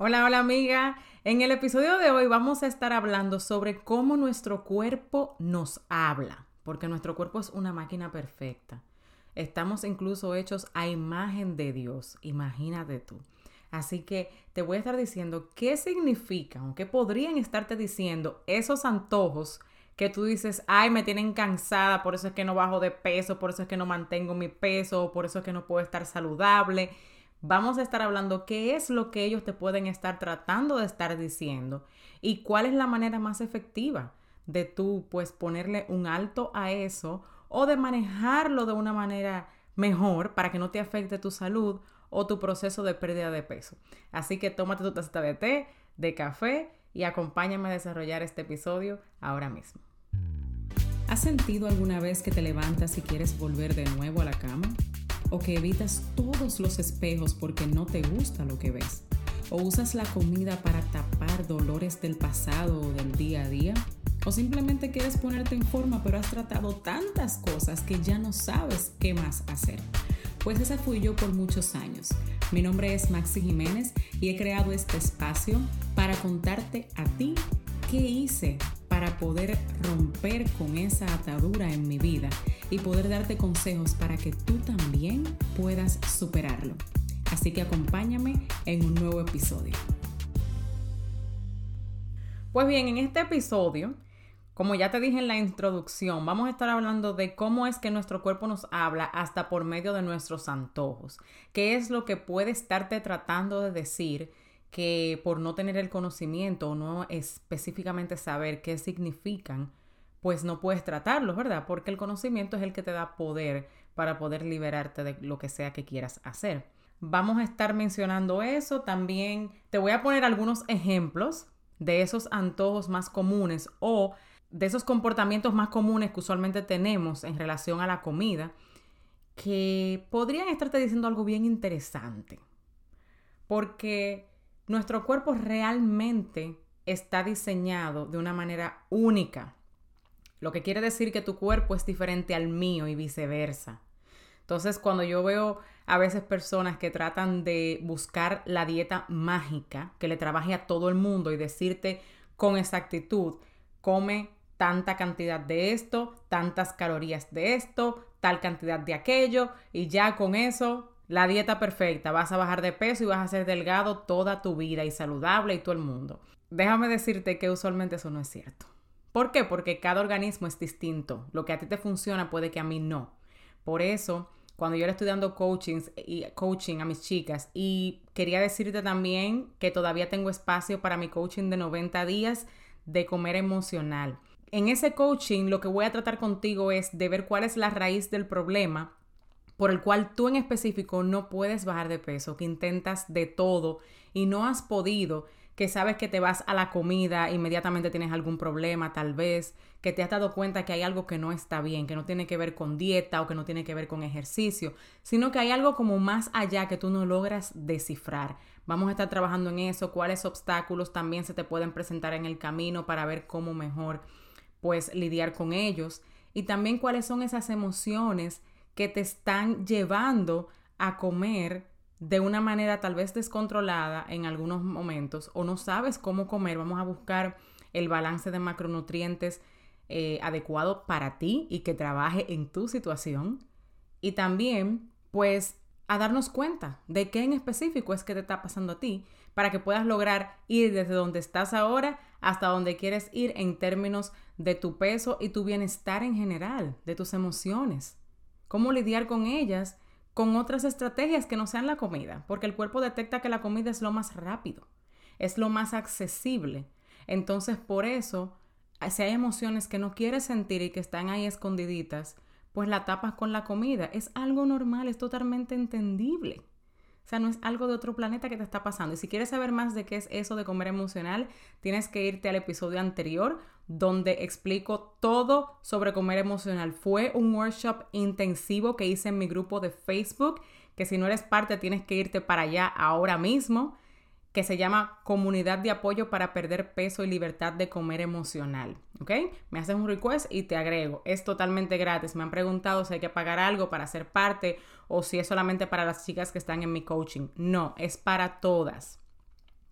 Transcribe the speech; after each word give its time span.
Hola, 0.00 0.24
hola 0.24 0.38
amiga. 0.38 0.96
En 1.24 1.42
el 1.42 1.50
episodio 1.50 1.98
de 1.98 2.12
hoy 2.12 2.28
vamos 2.28 2.62
a 2.62 2.68
estar 2.68 2.92
hablando 2.92 3.40
sobre 3.40 3.80
cómo 3.80 4.16
nuestro 4.16 4.62
cuerpo 4.62 5.34
nos 5.40 5.80
habla, 5.88 6.46
porque 6.62 6.86
nuestro 6.86 7.16
cuerpo 7.16 7.40
es 7.40 7.50
una 7.50 7.72
máquina 7.72 8.12
perfecta. 8.12 8.80
Estamos 9.34 9.82
incluso 9.82 10.36
hechos 10.36 10.68
a 10.72 10.86
imagen 10.86 11.56
de 11.56 11.72
Dios, 11.72 12.16
imagínate 12.22 13.00
tú. 13.00 13.18
Así 13.72 14.02
que 14.02 14.30
te 14.52 14.62
voy 14.62 14.76
a 14.76 14.78
estar 14.78 14.96
diciendo 14.96 15.50
qué 15.56 15.76
significan 15.76 16.70
o 16.70 16.74
qué 16.76 16.86
podrían 16.86 17.36
estarte 17.36 17.74
diciendo 17.74 18.44
esos 18.46 18.84
antojos 18.84 19.58
que 19.96 20.10
tú 20.10 20.22
dices, 20.22 20.62
ay, 20.68 20.90
me 20.90 21.02
tienen 21.02 21.32
cansada, 21.32 22.04
por 22.04 22.14
eso 22.14 22.28
es 22.28 22.34
que 22.34 22.44
no 22.44 22.54
bajo 22.54 22.78
de 22.78 22.92
peso, 22.92 23.40
por 23.40 23.50
eso 23.50 23.62
es 23.62 23.68
que 23.68 23.76
no 23.76 23.84
mantengo 23.84 24.32
mi 24.32 24.46
peso, 24.46 25.10
por 25.10 25.24
eso 25.24 25.40
es 25.40 25.44
que 25.44 25.52
no 25.52 25.66
puedo 25.66 25.82
estar 25.82 26.06
saludable 26.06 26.90
vamos 27.40 27.78
a 27.78 27.82
estar 27.82 28.02
hablando 28.02 28.46
qué 28.46 28.74
es 28.74 28.90
lo 28.90 29.10
que 29.10 29.24
ellos 29.24 29.44
te 29.44 29.52
pueden 29.52 29.86
estar 29.86 30.18
tratando 30.18 30.76
de 30.78 30.86
estar 30.86 31.16
diciendo 31.16 31.84
y 32.20 32.42
cuál 32.42 32.66
es 32.66 32.74
la 32.74 32.86
manera 32.86 33.18
más 33.18 33.40
efectiva 33.40 34.12
de 34.46 34.64
tú 34.64 35.06
pues 35.10 35.32
ponerle 35.32 35.84
un 35.88 36.06
alto 36.06 36.50
a 36.54 36.72
eso 36.72 37.22
o 37.48 37.66
de 37.66 37.76
manejarlo 37.76 38.66
de 38.66 38.72
una 38.72 38.92
manera 38.92 39.48
mejor 39.76 40.34
para 40.34 40.50
que 40.50 40.58
no 40.58 40.70
te 40.70 40.80
afecte 40.80 41.18
tu 41.18 41.30
salud 41.30 41.80
o 42.10 42.26
tu 42.26 42.40
proceso 42.40 42.82
de 42.82 42.94
pérdida 42.94 43.30
de 43.30 43.42
peso. 43.42 43.76
Así 44.10 44.38
que 44.38 44.50
tómate 44.50 44.82
tu 44.82 44.92
taza 44.92 45.20
de 45.20 45.34
té, 45.34 45.68
de 45.96 46.14
café 46.14 46.70
y 46.94 47.04
acompáñame 47.04 47.68
a 47.68 47.72
desarrollar 47.72 48.22
este 48.22 48.42
episodio 48.42 48.98
ahora 49.20 49.50
mismo. 49.50 49.80
¿Has 51.08 51.20
sentido 51.20 51.68
alguna 51.68 52.00
vez 52.00 52.22
que 52.22 52.30
te 52.30 52.42
levantas 52.42 52.98
y 52.98 53.02
quieres 53.02 53.38
volver 53.38 53.74
de 53.74 53.84
nuevo 53.84 54.20
a 54.20 54.24
la 54.24 54.32
cama? 54.32 54.68
O 55.30 55.38
que 55.38 55.56
evitas 55.56 56.02
todos 56.14 56.60
los 56.60 56.78
espejos 56.78 57.34
porque 57.34 57.66
no 57.66 57.86
te 57.86 58.02
gusta 58.02 58.44
lo 58.44 58.58
que 58.58 58.70
ves, 58.70 59.02
o 59.50 59.62
usas 59.62 59.94
la 59.94 60.04
comida 60.04 60.60
para 60.62 60.80
tapar 60.90 61.46
dolores 61.46 62.00
del 62.00 62.16
pasado 62.16 62.80
o 62.80 62.92
del 62.92 63.12
día 63.12 63.44
a 63.44 63.48
día, 63.48 63.74
o 64.24 64.32
simplemente 64.32 64.90
quieres 64.90 65.16
ponerte 65.16 65.54
en 65.54 65.62
forma 65.62 66.02
pero 66.02 66.18
has 66.18 66.30
tratado 66.30 66.76
tantas 66.76 67.38
cosas 67.38 67.80
que 67.80 68.00
ya 68.00 68.18
no 68.18 68.32
sabes 68.32 68.92
qué 68.98 69.14
más 69.14 69.44
hacer. 69.46 69.80
Pues 70.42 70.60
esa 70.60 70.78
fui 70.78 71.00
yo 71.00 71.16
por 71.16 71.32
muchos 71.34 71.74
años. 71.74 72.08
Mi 72.52 72.62
nombre 72.62 72.94
es 72.94 73.10
Maxi 73.10 73.40
Jiménez 73.40 73.92
y 74.20 74.30
he 74.30 74.36
creado 74.36 74.72
este 74.72 74.96
espacio 74.96 75.60
para 75.94 76.14
contarte 76.16 76.88
a 76.94 77.04
ti 77.04 77.34
qué 77.90 77.98
hice 77.98 78.56
para 78.88 79.18
poder 79.18 79.58
romper 79.82 80.50
con 80.52 80.78
esa 80.78 81.12
atadura 81.12 81.72
en 81.72 81.86
mi 81.86 81.98
vida 81.98 82.30
y 82.70 82.78
poder 82.78 83.08
darte 83.08 83.36
consejos 83.36 83.94
para 83.94 84.16
que 84.16 84.32
tú 84.32 84.58
también 84.58 85.24
puedas 85.56 85.98
superarlo. 86.06 86.74
Así 87.32 87.52
que 87.52 87.62
acompáñame 87.62 88.34
en 88.66 88.84
un 88.84 88.94
nuevo 88.94 89.20
episodio. 89.20 89.74
Pues 92.52 92.66
bien, 92.66 92.88
en 92.88 92.98
este 92.98 93.20
episodio, 93.20 93.94
como 94.54 94.74
ya 94.74 94.90
te 94.90 95.00
dije 95.00 95.18
en 95.18 95.28
la 95.28 95.36
introducción, 95.36 96.24
vamos 96.26 96.48
a 96.48 96.50
estar 96.50 96.68
hablando 96.68 97.12
de 97.12 97.34
cómo 97.34 97.66
es 97.66 97.78
que 97.78 97.90
nuestro 97.90 98.22
cuerpo 98.22 98.46
nos 98.46 98.66
habla 98.70 99.04
hasta 99.04 99.48
por 99.48 99.64
medio 99.64 99.92
de 99.92 100.02
nuestros 100.02 100.48
antojos. 100.48 101.18
¿Qué 101.52 101.76
es 101.76 101.90
lo 101.90 102.04
que 102.04 102.16
puede 102.16 102.50
estarte 102.50 103.00
tratando 103.00 103.60
de 103.60 103.70
decir? 103.70 104.32
que 104.70 105.20
por 105.24 105.40
no 105.40 105.54
tener 105.54 105.76
el 105.76 105.88
conocimiento 105.88 106.70
o 106.70 106.74
no 106.74 107.06
específicamente 107.08 108.16
saber 108.16 108.60
qué 108.62 108.76
significan, 108.78 109.72
pues 110.20 110.44
no 110.44 110.60
puedes 110.60 110.84
tratarlos, 110.84 111.36
¿verdad? 111.36 111.64
Porque 111.66 111.90
el 111.90 111.96
conocimiento 111.96 112.56
es 112.56 112.62
el 112.62 112.72
que 112.72 112.82
te 112.82 112.92
da 112.92 113.16
poder 113.16 113.68
para 113.94 114.18
poder 114.18 114.42
liberarte 114.42 115.04
de 115.04 115.16
lo 115.20 115.38
que 115.38 115.48
sea 115.48 115.72
que 115.72 115.84
quieras 115.84 116.20
hacer. 116.24 116.66
Vamos 117.00 117.38
a 117.38 117.44
estar 117.44 117.74
mencionando 117.74 118.42
eso. 118.42 118.82
También 118.82 119.50
te 119.70 119.78
voy 119.78 119.92
a 119.92 120.02
poner 120.02 120.24
algunos 120.24 120.64
ejemplos 120.68 121.46
de 121.78 122.02
esos 122.02 122.28
antojos 122.32 122.88
más 122.88 123.08
comunes 123.08 123.68
o 123.78 124.14
de 124.50 124.66
esos 124.66 124.84
comportamientos 124.84 125.54
más 125.54 125.68
comunes 125.68 126.10
que 126.10 126.20
usualmente 126.20 126.62
tenemos 126.62 127.24
en 127.24 127.38
relación 127.38 127.80
a 127.80 127.86
la 127.86 128.00
comida 128.00 128.52
que 129.34 130.06
podrían 130.10 130.48
estarte 130.48 130.78
diciendo 130.78 131.06
algo 131.06 131.24
bien 131.24 131.44
interesante. 131.44 132.40
Porque 133.46 134.28
nuestro 134.66 135.06
cuerpo 135.06 135.34
realmente 135.34 136.58
está 136.86 137.22
diseñado 137.22 138.06
de 138.06 138.18
una 138.18 138.32
manera 138.32 138.84
única, 138.90 139.54
lo 140.40 140.52
que 140.52 140.62
quiere 140.62 140.80
decir 140.80 141.12
que 141.12 141.22
tu 141.22 141.36
cuerpo 141.36 141.74
es 141.74 141.84
diferente 141.84 142.34
al 142.34 142.48
mío 142.48 142.86
y 142.88 142.94
viceversa. 142.94 143.80
Entonces, 144.40 144.78
cuando 144.78 145.02
yo 145.02 145.22
veo 145.22 145.60
a 145.86 145.98
veces 145.98 146.22
personas 146.22 146.78
que 146.78 146.90
tratan 146.90 147.44
de 147.44 147.80
buscar 147.82 148.42
la 148.46 148.64
dieta 148.64 149.04
mágica, 149.08 149.92
que 149.98 150.08
le 150.08 150.16
trabaje 150.16 150.54
a 150.54 150.66
todo 150.66 150.88
el 150.88 150.94
mundo 150.94 151.32
y 151.32 151.36
decirte 151.36 152.00
con 152.36 152.56
exactitud, 152.56 153.34
come 153.80 154.30
tanta 154.56 154.96
cantidad 154.96 155.40
de 155.40 155.72
esto, 155.72 156.14
tantas 156.28 156.72
calorías 156.72 157.28
de 157.30 157.54
esto, 157.54 158.04
tal 158.20 158.40
cantidad 158.40 158.78
de 158.78 158.94
aquello, 158.94 159.50
y 159.72 159.88
ya 159.88 160.16
con 160.16 160.34
eso 160.34 160.92
la 161.08 161.26
dieta 161.26 161.58
perfecta, 161.58 162.12
vas 162.12 162.32
a 162.32 162.36
bajar 162.36 162.60
de 162.60 162.72
peso 162.72 163.04
y 163.04 163.06
vas 163.06 163.18
a 163.18 163.28
ser 163.28 163.46
delgado 163.46 163.98
toda 163.98 164.42
tu 164.42 164.56
vida 164.56 164.84
y 164.84 164.90
saludable 164.90 165.54
y 165.54 165.58
todo 165.58 165.72
el 165.72 165.78
mundo. 165.78 166.20
Déjame 166.50 166.88
decirte 166.88 167.38
que 167.38 167.50
usualmente 167.50 167.96
eso 167.96 168.10
no 168.10 168.20
es 168.20 168.28
cierto. 168.28 168.66
¿Por 169.12 169.32
qué? 169.32 169.44
Porque 169.44 169.80
cada 169.80 170.00
organismo 170.00 170.46
es 170.46 170.58
distinto. 170.58 171.26
Lo 171.32 171.44
que 171.44 171.52
a 171.52 171.58
ti 171.58 171.66
te 171.66 171.78
funciona 171.78 172.30
puede 172.30 172.50
que 172.50 172.60
a 172.60 172.64
mí 172.64 172.78
no. 172.80 173.12
Por 173.64 173.82
eso, 173.82 174.28
cuando 174.56 174.76
yo 174.76 174.84
era 174.84 174.92
estudiando 174.92 175.34
coaching, 175.34 175.80
y 175.96 176.24
coaching 176.34 176.80
a 176.80 176.84
mis 176.84 177.02
chicas 177.02 177.50
y 177.54 178.02
quería 178.14 178.40
decirte 178.40 178.82
también 178.82 179.50
que 179.58 179.70
todavía 179.70 180.10
tengo 180.10 180.30
espacio 180.30 180.80
para 180.80 180.96
mi 180.96 181.08
coaching 181.08 181.50
de 181.50 181.56
90 181.56 182.06
días 182.06 182.46
de 182.86 183.06
comer 183.06 183.36
emocional. 183.36 184.18
En 184.50 184.68
ese 184.68 184.92
coaching 184.94 185.48
lo 185.48 185.60
que 185.60 185.68
voy 185.68 185.84
a 185.84 185.92
tratar 185.92 186.18
contigo 186.18 186.72
es 186.72 186.96
de 186.96 187.08
ver 187.08 187.26
cuál 187.26 187.44
es 187.44 187.56
la 187.56 187.70
raíz 187.70 188.10
del 188.10 188.26
problema 188.26 188.98
por 189.58 189.72
el 189.72 189.80
cual 189.80 190.14
tú 190.14 190.28
en 190.28 190.36
específico 190.36 191.02
no 191.02 191.28
puedes 191.28 191.64
bajar 191.64 191.88
de 191.88 191.98
peso, 191.98 192.36
que 192.36 192.44
intentas 192.44 193.12
de 193.12 193.26
todo 193.26 193.80
y 194.14 194.26
no 194.26 194.46
has 194.46 194.62
podido, 194.62 195.26
que 195.58 195.66
sabes 195.66 195.96
que 195.96 196.06
te 196.06 196.20
vas 196.20 196.44
a 196.46 196.54
la 196.54 196.70
comida, 196.70 197.32
inmediatamente 197.32 197.90
tienes 197.90 198.12
algún 198.12 198.38
problema 198.38 198.92
tal 198.92 199.12
vez, 199.12 199.56
que 199.80 199.92
te 199.92 200.04
has 200.04 200.10
dado 200.10 200.32
cuenta 200.32 200.64
que 200.64 200.72
hay 200.72 200.82
algo 200.82 201.04
que 201.04 201.18
no 201.18 201.32
está 201.32 201.60
bien, 201.62 201.88
que 201.88 201.96
no 201.96 202.04
tiene 202.04 202.28
que 202.28 202.36
ver 202.36 202.54
con 202.54 202.78
dieta 202.78 203.20
o 203.20 203.26
que 203.26 203.34
no 203.34 203.44
tiene 203.44 203.64
que 203.64 203.74
ver 203.74 203.88
con 203.88 204.04
ejercicio, 204.04 204.74
sino 205.02 205.32
que 205.32 205.40
hay 205.40 205.50
algo 205.50 205.74
como 205.74 205.98
más 205.98 206.30
allá 206.32 206.68
que 206.68 206.76
tú 206.76 206.90
no 206.90 207.04
logras 207.06 207.50
descifrar. 207.56 208.36
Vamos 208.66 208.86
a 208.86 208.92
estar 208.92 209.10
trabajando 209.10 209.50
en 209.50 209.58
eso, 209.58 209.90
cuáles 209.90 210.24
obstáculos 210.24 210.92
también 210.92 211.24
se 211.24 211.34
te 211.34 211.42
pueden 211.42 211.72
presentar 211.72 212.12
en 212.12 212.24
el 212.24 212.38
camino 212.38 212.86
para 212.86 213.04
ver 213.04 213.26
cómo 213.26 213.52
mejor 213.52 214.02
pues 214.60 214.94
lidiar 214.94 215.32
con 215.32 215.52
ellos 215.52 216.02
y 216.34 216.44
también 216.44 216.78
cuáles 216.78 217.04
son 217.04 217.24
esas 217.24 217.50
emociones 217.50 218.42
que 218.76 218.86
te 218.86 219.00
están 219.00 219.66
llevando 219.66 220.50
a 220.78 220.98
comer 220.98 221.66
de 222.00 222.20
una 222.20 222.40
manera 222.40 222.80
tal 222.80 222.94
vez 222.94 223.14
descontrolada 223.14 224.04
en 224.08 224.26
algunos 224.26 224.62
momentos 224.62 225.30
o 225.34 225.44
no 225.44 225.56
sabes 225.56 225.98
cómo 225.98 226.26
comer, 226.26 226.58
vamos 226.58 226.78
a 226.78 226.84
buscar 226.84 227.36
el 227.72 227.88
balance 227.88 228.30
de 228.30 228.38
macronutrientes 228.38 229.40
eh, 229.88 230.18
adecuado 230.22 230.86
para 230.86 231.18
ti 231.18 231.46
y 231.50 231.60
que 231.60 231.74
trabaje 231.74 232.32
en 232.32 232.48
tu 232.48 232.68
situación. 232.68 233.44
Y 234.00 234.12
también, 234.12 234.92
pues, 235.10 235.56
a 235.86 235.98
darnos 235.98 236.28
cuenta 236.28 236.80
de 236.86 237.10
qué 237.10 237.24
en 237.24 237.32
específico 237.32 237.94
es 237.94 238.04
que 238.04 238.14
te 238.14 238.20
está 238.20 238.42
pasando 238.42 238.74
a 238.74 238.80
ti 238.80 239.06
para 239.34 239.50
que 239.50 239.58
puedas 239.58 239.86
lograr 239.86 240.36
ir 240.46 240.72
desde 240.72 240.94
donde 240.94 241.18
estás 241.18 241.54
ahora 241.54 241.98
hasta 242.20 242.48
donde 242.48 242.76
quieres 242.76 243.08
ir 243.12 243.32
en 243.36 243.58
términos 243.58 244.12
de 244.36 244.54
tu 244.54 244.76
peso 244.76 245.16
y 245.20 245.30
tu 245.30 245.44
bienestar 245.44 246.02
en 246.02 246.14
general, 246.14 246.76
de 246.84 246.94
tus 246.94 247.14
emociones 247.14 247.98
cómo 248.48 248.72
lidiar 248.72 249.06
con 249.06 249.26
ellas 249.26 249.78
con 250.18 250.34
otras 250.34 250.64
estrategias 250.64 251.26
que 251.26 251.36
no 251.36 251.46
sean 251.46 251.68
la 251.68 251.76
comida, 251.76 252.24
porque 252.26 252.46
el 252.46 252.56
cuerpo 252.56 252.80
detecta 252.80 253.20
que 253.20 253.28
la 253.28 253.40
comida 253.40 253.70
es 253.70 253.82
lo 253.82 253.92
más 253.92 254.16
rápido, 254.16 254.66
es 255.20 255.38
lo 255.38 255.48
más 255.48 255.74
accesible. 255.74 256.66
Entonces, 257.06 257.56
por 257.56 257.84
eso, 257.84 258.36
si 258.90 259.04
hay 259.04 259.12
emociones 259.12 259.68
que 259.68 259.78
no 259.78 259.94
quieres 259.94 260.24
sentir 260.24 260.60
y 260.60 260.70
que 260.70 260.80
están 260.80 261.08
ahí 261.08 261.24
escondiditas, 261.24 262.16
pues 262.50 262.68
la 262.68 262.84
tapas 262.84 263.12
con 263.12 263.30
la 263.30 263.44
comida. 263.44 263.84
Es 263.92 264.10
algo 264.14 264.44
normal, 264.44 264.88
es 264.88 264.98
totalmente 264.98 265.54
entendible. 265.54 266.42
O 267.08 267.10
sea, 267.10 267.20
no 267.20 267.28
es 267.30 267.38
algo 267.40 267.68
de 267.68 267.74
otro 267.74 267.96
planeta 267.96 268.28
que 268.28 268.36
te 268.36 268.42
está 268.42 268.62
pasando. 268.62 268.92
Y 268.92 268.98
si 268.98 269.08
quieres 269.08 269.30
saber 269.30 269.50
más 269.50 269.74
de 269.74 269.86
qué 269.86 269.96
es 269.96 270.08
eso 270.10 270.36
de 270.36 270.44
comer 270.44 270.68
emocional, 270.68 271.26
tienes 271.62 271.88
que 271.88 272.04
irte 272.04 272.28
al 272.28 272.34
episodio 272.34 272.78
anterior 272.80 273.38
donde 273.66 274.24
explico 274.24 274.94
todo 275.00 275.56
sobre 275.62 275.94
comer 275.94 276.18
emocional. 276.18 276.74
Fue 276.74 277.10
un 277.14 277.34
workshop 277.34 277.84
intensivo 277.92 278.76
que 278.76 278.84
hice 278.84 279.08
en 279.08 279.16
mi 279.16 279.26
grupo 279.26 279.58
de 279.58 279.70
Facebook, 279.70 280.42
que 280.76 280.84
si 280.84 280.98
no 280.98 281.06
eres 281.06 281.22
parte 281.22 281.56
tienes 281.56 281.82
que 281.82 281.94
irte 281.94 282.20
para 282.20 282.42
allá 282.42 282.66
ahora 282.66 283.16
mismo 283.16 283.78
que 284.32 284.44
se 284.44 284.56
llama 284.56 285.00
Comunidad 285.04 285.58
de 285.58 285.70
Apoyo 285.70 286.10
para 286.10 286.32
Perder 286.32 286.74
Peso 286.74 287.02
y 287.02 287.08
Libertad 287.08 287.52
de 287.54 287.68
Comer 287.68 288.00
Emocional. 288.00 288.76
¿Ok? 289.00 289.10
Me 289.50 289.58
haces 289.58 289.74
un 289.74 289.86
request 289.86 290.26
y 290.30 290.44
te 290.44 290.56
agrego. 290.56 291.02
Es 291.04 291.24
totalmente 291.24 291.76
gratis. 291.78 292.14
Me 292.14 292.22
han 292.22 292.30
preguntado 292.30 292.84
si 292.84 292.94
hay 292.94 293.00
que 293.00 293.08
pagar 293.08 293.38
algo 293.38 293.70
para 293.70 293.86
ser 293.86 294.08
parte 294.10 294.58
o 294.86 295.02
si 295.02 295.18
es 295.18 295.26
solamente 295.26 295.66
para 295.66 295.84
las 295.84 296.04
chicas 296.04 296.32
que 296.32 296.38
están 296.38 296.62
en 296.62 296.72
mi 296.72 296.82
coaching. 296.82 297.28
No, 297.36 297.74
es 297.78 297.96
para 297.96 298.40
todas. 298.40 299.00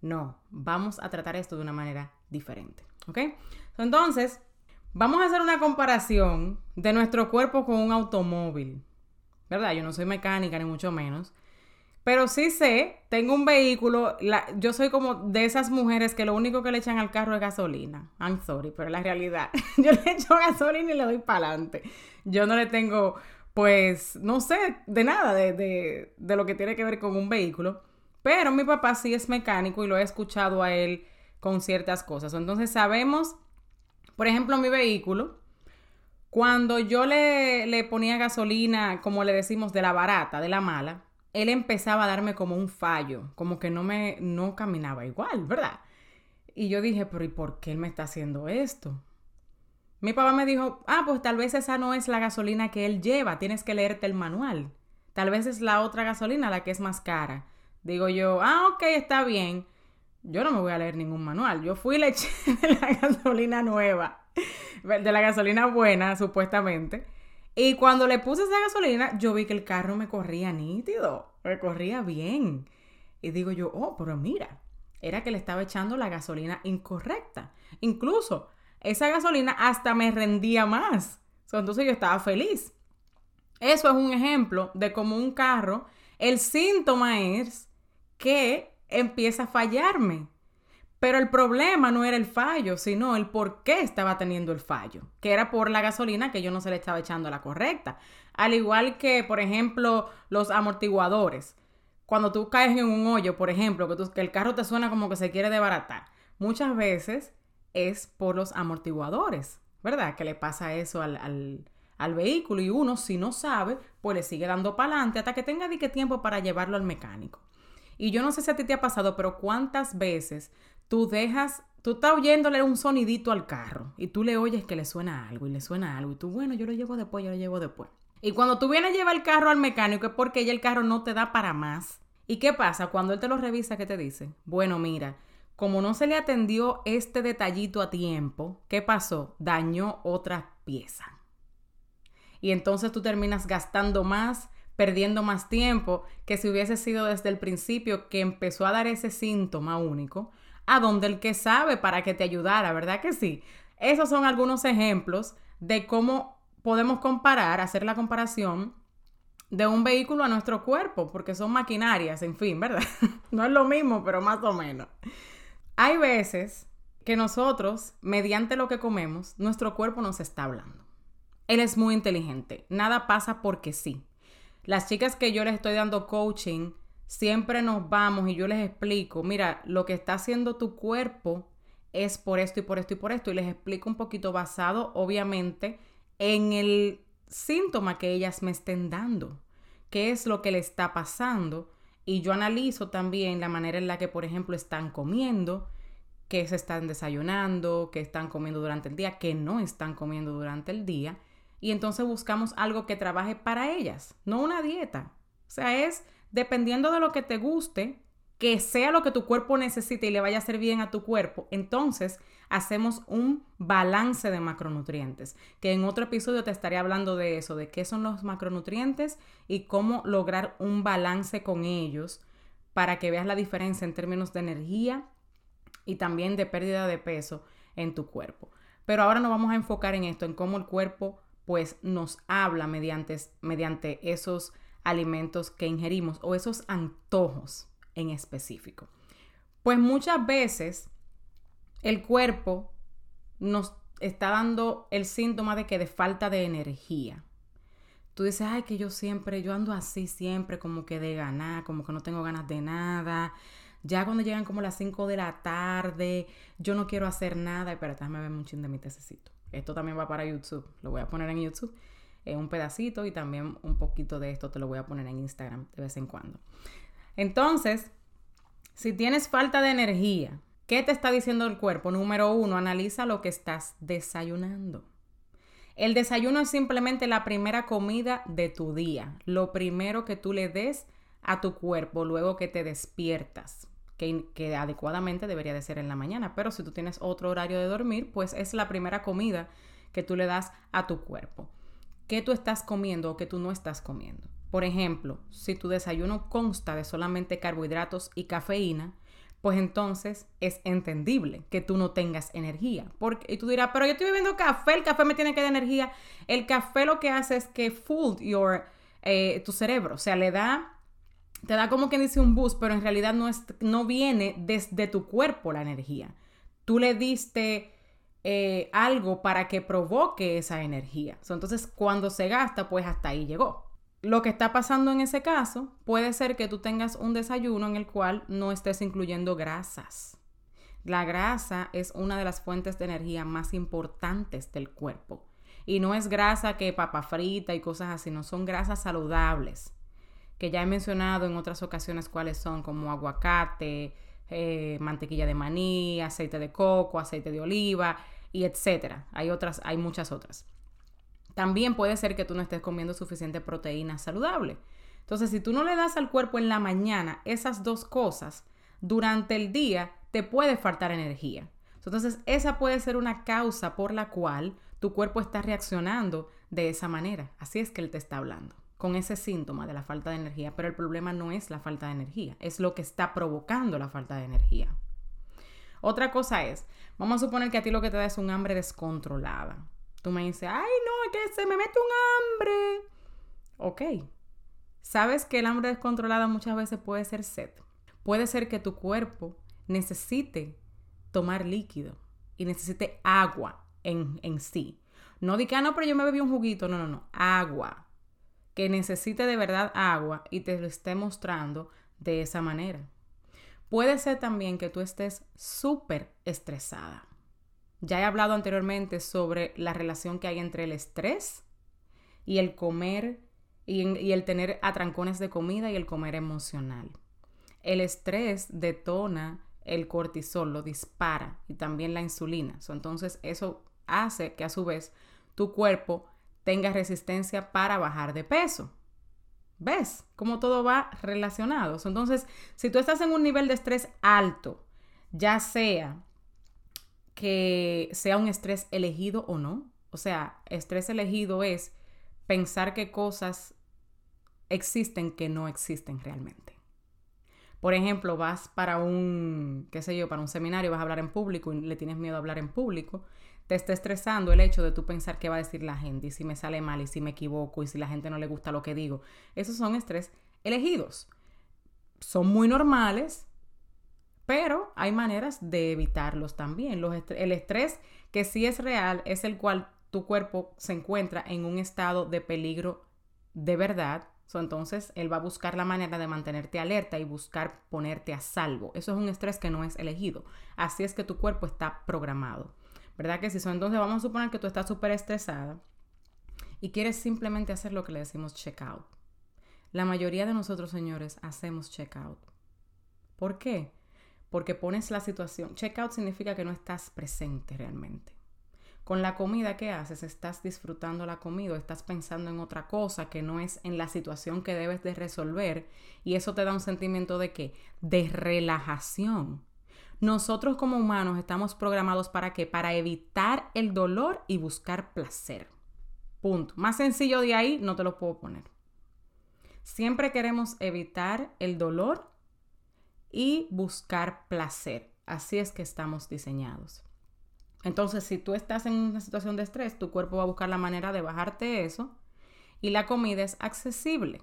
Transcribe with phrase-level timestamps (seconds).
[0.00, 3.18] No, vamos a tratar esto de una manera diferente, ¿ok?
[3.78, 4.40] Entonces,
[4.92, 8.84] vamos a hacer una comparación de nuestro cuerpo con un automóvil,
[9.48, 9.72] ¿verdad?
[9.72, 11.32] Yo no soy mecánica ni mucho menos,
[12.04, 14.18] pero sí sé, tengo un vehículo,
[14.58, 17.40] yo soy como de esas mujeres que lo único que le echan al carro es
[17.40, 18.10] gasolina.
[18.20, 19.48] I'm sorry, pero la realidad.
[19.78, 21.82] yo le echo gasolina y le doy para adelante.
[22.24, 23.14] Yo no le tengo,
[23.54, 27.80] pues, no sé, de nada de, de lo que tiene que ver con un vehículo.
[28.22, 31.06] Pero mi papá sí es mecánico y lo he escuchado a él
[31.40, 32.34] con ciertas cosas.
[32.34, 33.34] Entonces sabemos,
[34.14, 35.40] por ejemplo, mi vehículo,
[36.28, 41.03] cuando yo le, le ponía gasolina, como le decimos, de la barata, de la mala,
[41.34, 45.80] él empezaba a darme como un fallo, como que no me, no caminaba igual, ¿verdad?
[46.54, 49.02] Y yo dije, pero ¿y por qué él me está haciendo esto?
[50.00, 53.02] Mi papá me dijo, ah, pues tal vez esa no es la gasolina que él
[53.02, 54.70] lleva, tienes que leerte el manual.
[55.12, 57.46] Tal vez es la otra gasolina la que es más cara.
[57.82, 59.66] Digo yo, ah, ok, está bien.
[60.22, 61.62] Yo no me voy a leer ningún manual.
[61.62, 62.28] Yo fui y le eché
[62.62, 64.20] de la gasolina nueva,
[64.84, 67.06] de la gasolina buena, supuestamente.
[67.54, 71.58] Y cuando le puse esa gasolina, yo vi que el carro me corría nítido, me
[71.58, 72.68] corría bien.
[73.22, 74.60] Y digo yo, oh, pero mira,
[75.00, 77.52] era que le estaba echando la gasolina incorrecta.
[77.80, 78.48] Incluso
[78.80, 81.20] esa gasolina hasta me rendía más.
[81.52, 82.72] entonces yo estaba feliz.
[83.60, 85.86] Eso es un ejemplo de cómo un carro,
[86.18, 87.68] el síntoma es
[88.18, 90.26] que empieza a fallarme.
[91.04, 95.02] Pero el problema no era el fallo, sino el por qué estaba teniendo el fallo,
[95.20, 97.98] que era por la gasolina que yo no se le estaba echando la correcta.
[98.32, 101.56] Al igual que, por ejemplo, los amortiguadores.
[102.06, 105.16] Cuando tú caes en un hoyo, por ejemplo, que, el carro te suena como que
[105.16, 106.06] se quiere desbaratar,
[106.38, 107.34] muchas veces
[107.74, 110.16] es por los amortiguadores, ¿verdad?
[110.16, 111.66] Que le pasa eso al,
[111.98, 115.42] al, vehículo y uno, si no sabe, pues le sigue dando para adelante hasta que
[115.42, 117.40] tenga de qué tiempo para llevarlo al mecánico.
[117.96, 120.50] Y yo no sé si a ti te ha pasado, pero cuántas veces
[120.88, 124.84] tú dejas, tú estás oyéndole un sonidito al carro y tú le oyes que le
[124.84, 127.36] suena algo y le suena algo y tú, bueno, yo lo llevo después, yo lo
[127.36, 127.90] llevo después.
[128.20, 130.82] Y cuando tú vienes a llevar el carro al mecánico es porque ya el carro
[130.82, 132.00] no te da para más.
[132.26, 132.86] ¿Y qué pasa?
[132.86, 134.30] Cuando él te lo revisa, ¿qué te dice?
[134.46, 135.18] Bueno, mira,
[135.56, 139.36] como no se le atendió este detallito a tiempo, ¿qué pasó?
[139.38, 141.04] Dañó otra pieza.
[142.40, 147.38] Y entonces tú terminas gastando más, perdiendo más tiempo que si hubiese sido desde el
[147.38, 150.32] principio que empezó a dar ese síntoma único,
[150.66, 153.42] a donde el que sabe para que te ayudara, ¿verdad que sí?
[153.78, 158.74] Esos son algunos ejemplos de cómo podemos comparar, hacer la comparación
[159.50, 162.82] de un vehículo a nuestro cuerpo, porque son maquinarias, en fin, ¿verdad?
[163.30, 164.88] no es lo mismo, pero más o menos.
[165.76, 166.66] Hay veces
[167.04, 170.84] que nosotros, mediante lo que comemos, nuestro cuerpo nos está hablando.
[171.46, 174.02] Él es muy inteligente, nada pasa porque sí.
[174.64, 176.72] Las chicas que yo les estoy dando coaching
[177.06, 181.48] siempre nos vamos y yo les explico, mira, lo que está haciendo tu cuerpo
[181.92, 183.30] es por esto y por esto y por esto.
[183.30, 185.78] Y les explico un poquito basado, obviamente,
[186.18, 189.40] en el síntoma que ellas me estén dando,
[189.90, 191.70] qué es lo que le está pasando.
[192.04, 195.68] Y yo analizo también la manera en la que, por ejemplo, están comiendo,
[196.28, 200.72] que se están desayunando, que están comiendo durante el día, que no están comiendo durante
[200.72, 201.18] el día.
[201.60, 205.12] Y entonces buscamos algo que trabaje para ellas, no una dieta.
[205.46, 208.00] O sea, es dependiendo de lo que te guste,
[208.38, 211.04] que sea lo que tu cuerpo necesite y le vaya a hacer bien a tu
[211.04, 217.38] cuerpo, entonces hacemos un balance de macronutrientes, que en otro episodio te estaré hablando de
[217.38, 222.20] eso, de qué son los macronutrientes y cómo lograr un balance con ellos
[222.72, 225.04] para que veas la diferencia en términos de energía
[225.84, 227.44] y también de pérdida de peso
[227.76, 228.50] en tu cuerpo.
[228.86, 232.66] Pero ahora nos vamos a enfocar en esto, en cómo el cuerpo pues nos habla
[232.66, 234.52] mediante, mediante esos
[234.84, 238.88] alimentos que ingerimos o esos antojos en específico.
[239.62, 240.90] Pues muchas veces
[241.82, 242.72] el cuerpo
[243.38, 247.24] nos está dando el síntoma de que de falta de energía.
[248.14, 251.84] Tú dices, ay, que yo siempre, yo ando así siempre, como que de ganar, como
[251.84, 253.32] que no tengo ganas de nada,
[253.82, 256.26] Ya cuando llegan como las 5 de la tarde,
[256.58, 257.72] yo no quiero hacer nada.
[257.72, 259.30] Espérate, déjame ver un chin de mi tececito.
[259.52, 260.66] Esto también va para YouTube.
[260.82, 261.74] Lo voy a poner en YouTube.
[262.24, 265.18] Eh, un pedacito y también un poquito de esto te lo voy a poner en
[265.18, 266.38] Instagram de vez en cuando.
[267.16, 267.90] Entonces,
[268.74, 271.90] si tienes falta de energía, ¿qué te está diciendo el cuerpo?
[271.90, 274.84] Número uno, analiza lo que estás desayunando.
[275.76, 280.48] El desayuno es simplemente la primera comida de tu día, lo primero que tú le
[280.48, 280.86] des
[281.22, 283.66] a tu cuerpo luego que te despiertas
[283.96, 287.66] que, adecuadamente debería de ser en la mañana, pero si tú tienes otro horario de
[287.66, 289.48] dormir, pues es la primera comida
[289.92, 291.48] que tú le das a tu cuerpo.
[292.06, 294.22] ¿Qué tú estás comiendo o qué tú no estás comiendo?
[294.50, 298.94] Por ejemplo, si tu desayuno consta de solamente carbohidratos y cafeína,
[299.40, 302.86] pues entonces es entendible que tú no tengas energía.
[302.98, 305.50] Porque, y tú dirás, pero yo estoy bebiendo café, el café me tiene que dar
[305.50, 305.92] energía.
[306.28, 308.64] El café lo que hace es que food your,
[309.02, 310.74] eh, tu cerebro, o sea, le da
[311.46, 314.86] te da como que dice un boost, pero en realidad no, es, no viene desde
[314.86, 316.14] tu cuerpo la energía.
[316.64, 317.73] Tú le diste
[318.24, 321.18] eh, algo para que provoque esa energía.
[321.28, 323.70] entonces, cuando se gasta, pues hasta ahí llegó.
[324.02, 327.76] Lo que está pasando en ese caso puede ser que tú tengas un desayuno en
[327.76, 330.18] el cual no estés incluyendo grasas.
[330.84, 335.24] La grasa es una de las fuentes de energía más importantes del cuerpo.
[335.64, 339.72] Y no es grasa que papa frita y cosas así, no son grasas saludables
[340.38, 343.94] que ya he mencionado en otras ocasiones cuáles son, como aguacate,
[344.28, 347.96] eh, mantequilla de maní, aceite de coco, aceite de oliva
[348.34, 349.06] y etcétera.
[349.12, 350.44] Hay otras, hay muchas otras.
[351.34, 354.58] También puede ser que tú no estés comiendo suficiente proteína saludable.
[355.00, 358.44] Entonces, si tú no le das al cuerpo en la mañana esas dos cosas,
[358.80, 361.48] durante el día te puede faltar energía.
[361.84, 366.88] Entonces, esa puede ser una causa por la cual tu cuerpo está reaccionando de esa
[366.88, 367.30] manera.
[367.38, 370.56] Así es que él te está hablando con ese síntoma de la falta de energía,
[370.56, 373.88] pero el problema no es la falta de energía, es lo que está provocando la
[373.88, 374.76] falta de energía.
[375.84, 376.64] Otra cosa es,
[376.96, 379.68] vamos a suponer que a ti lo que te da es un hambre descontrolada.
[380.00, 382.88] Tú me dices, ay no, es que se me mete un hambre.
[383.58, 383.82] Ok,
[384.80, 387.50] sabes que el hambre descontrolada muchas veces puede ser sed.
[388.02, 389.36] Puede ser que tu cuerpo
[389.66, 390.58] necesite
[391.12, 391.98] tomar líquido
[392.38, 394.80] y necesite agua en, en sí.
[395.20, 396.66] No diga, ah, no, pero yo me bebí un juguito.
[396.66, 397.08] No, no, no.
[397.12, 397.86] Agua
[398.54, 402.88] que necesite de verdad agua y te lo esté mostrando de esa manera.
[403.68, 407.08] Puede ser también que tú estés súper estresada.
[407.80, 411.44] Ya he hablado anteriormente sobre la relación que hay entre el estrés
[412.24, 413.20] y el comer
[413.66, 416.90] y, el tener atrancones de comida y el comer emocional.
[417.62, 422.58] El estrés detona el cortisol, lo dispara y también la insulina.
[422.68, 424.92] entonces eso hace que a su vez
[425.34, 426.06] tu cuerpo
[426.44, 428.70] tenga resistencia para bajar de peso.
[429.58, 431.78] ¿Ves cómo todo va relacionado?
[431.84, 434.64] Entonces, si tú estás en un nivel de estrés alto,
[435.12, 436.02] ya sea
[437.14, 441.72] que sea un estrés elegido o no, o sea, estrés elegido es
[442.26, 443.54] pensar que cosas
[444.48, 446.54] existen que no existen realmente.
[447.60, 451.10] Por ejemplo, vas para un, qué sé yo, para un seminario, vas a hablar en
[451.10, 453.04] público y le tienes miedo a hablar en público
[453.46, 456.10] te está estresando el hecho de tú pensar qué va a decir la gente y
[456.10, 458.52] si me sale mal y si me equivoco y si la gente no le gusta
[458.52, 459.02] lo que digo.
[459.34, 460.10] Esos son estrés
[460.44, 461.08] elegidos.
[462.00, 463.26] Son muy normales,
[464.26, 466.82] pero hay maneras de evitarlos también.
[466.82, 471.58] el estrés que sí es real es el cual tu cuerpo se encuentra en un
[471.58, 472.84] estado de peligro
[473.34, 474.08] de verdad.
[474.32, 478.72] entonces, él va a buscar la manera de mantenerte alerta y buscar ponerte a salvo.
[478.74, 480.24] Eso es un estrés que no es elegido.
[480.56, 482.54] Así es que tu cuerpo está programado.
[482.96, 483.38] ¿Verdad que sí?
[483.48, 485.60] entonces vamos a suponer que tú estás súper estresada
[486.60, 488.86] y quieres simplemente hacer lo que le decimos check out.
[489.72, 492.18] La mayoría de nosotros, señores, hacemos check out.
[493.16, 493.72] ¿Por qué?
[494.30, 495.54] Porque pones la situación.
[495.56, 498.12] Check out significa que no estás presente realmente.
[498.84, 503.22] Con la comida que haces, estás disfrutando la comida, estás pensando en otra cosa que
[503.22, 505.66] no es en la situación que debes de resolver
[506.04, 507.54] y eso te da un sentimiento de qué?
[507.80, 509.42] De relajación.
[510.00, 512.46] Nosotros como humanos estamos programados para qué?
[512.46, 515.48] Para evitar el dolor y buscar placer.
[516.20, 516.54] Punto.
[516.56, 518.44] Más sencillo de ahí no te lo puedo poner.
[519.62, 522.10] Siempre queremos evitar el dolor
[523.10, 524.92] y buscar placer.
[525.06, 526.82] Así es que estamos diseñados.
[527.62, 530.58] Entonces, si tú estás en una situación de estrés, tu cuerpo va a buscar la
[530.58, 531.90] manera de bajarte eso
[532.60, 534.22] y la comida es accesible.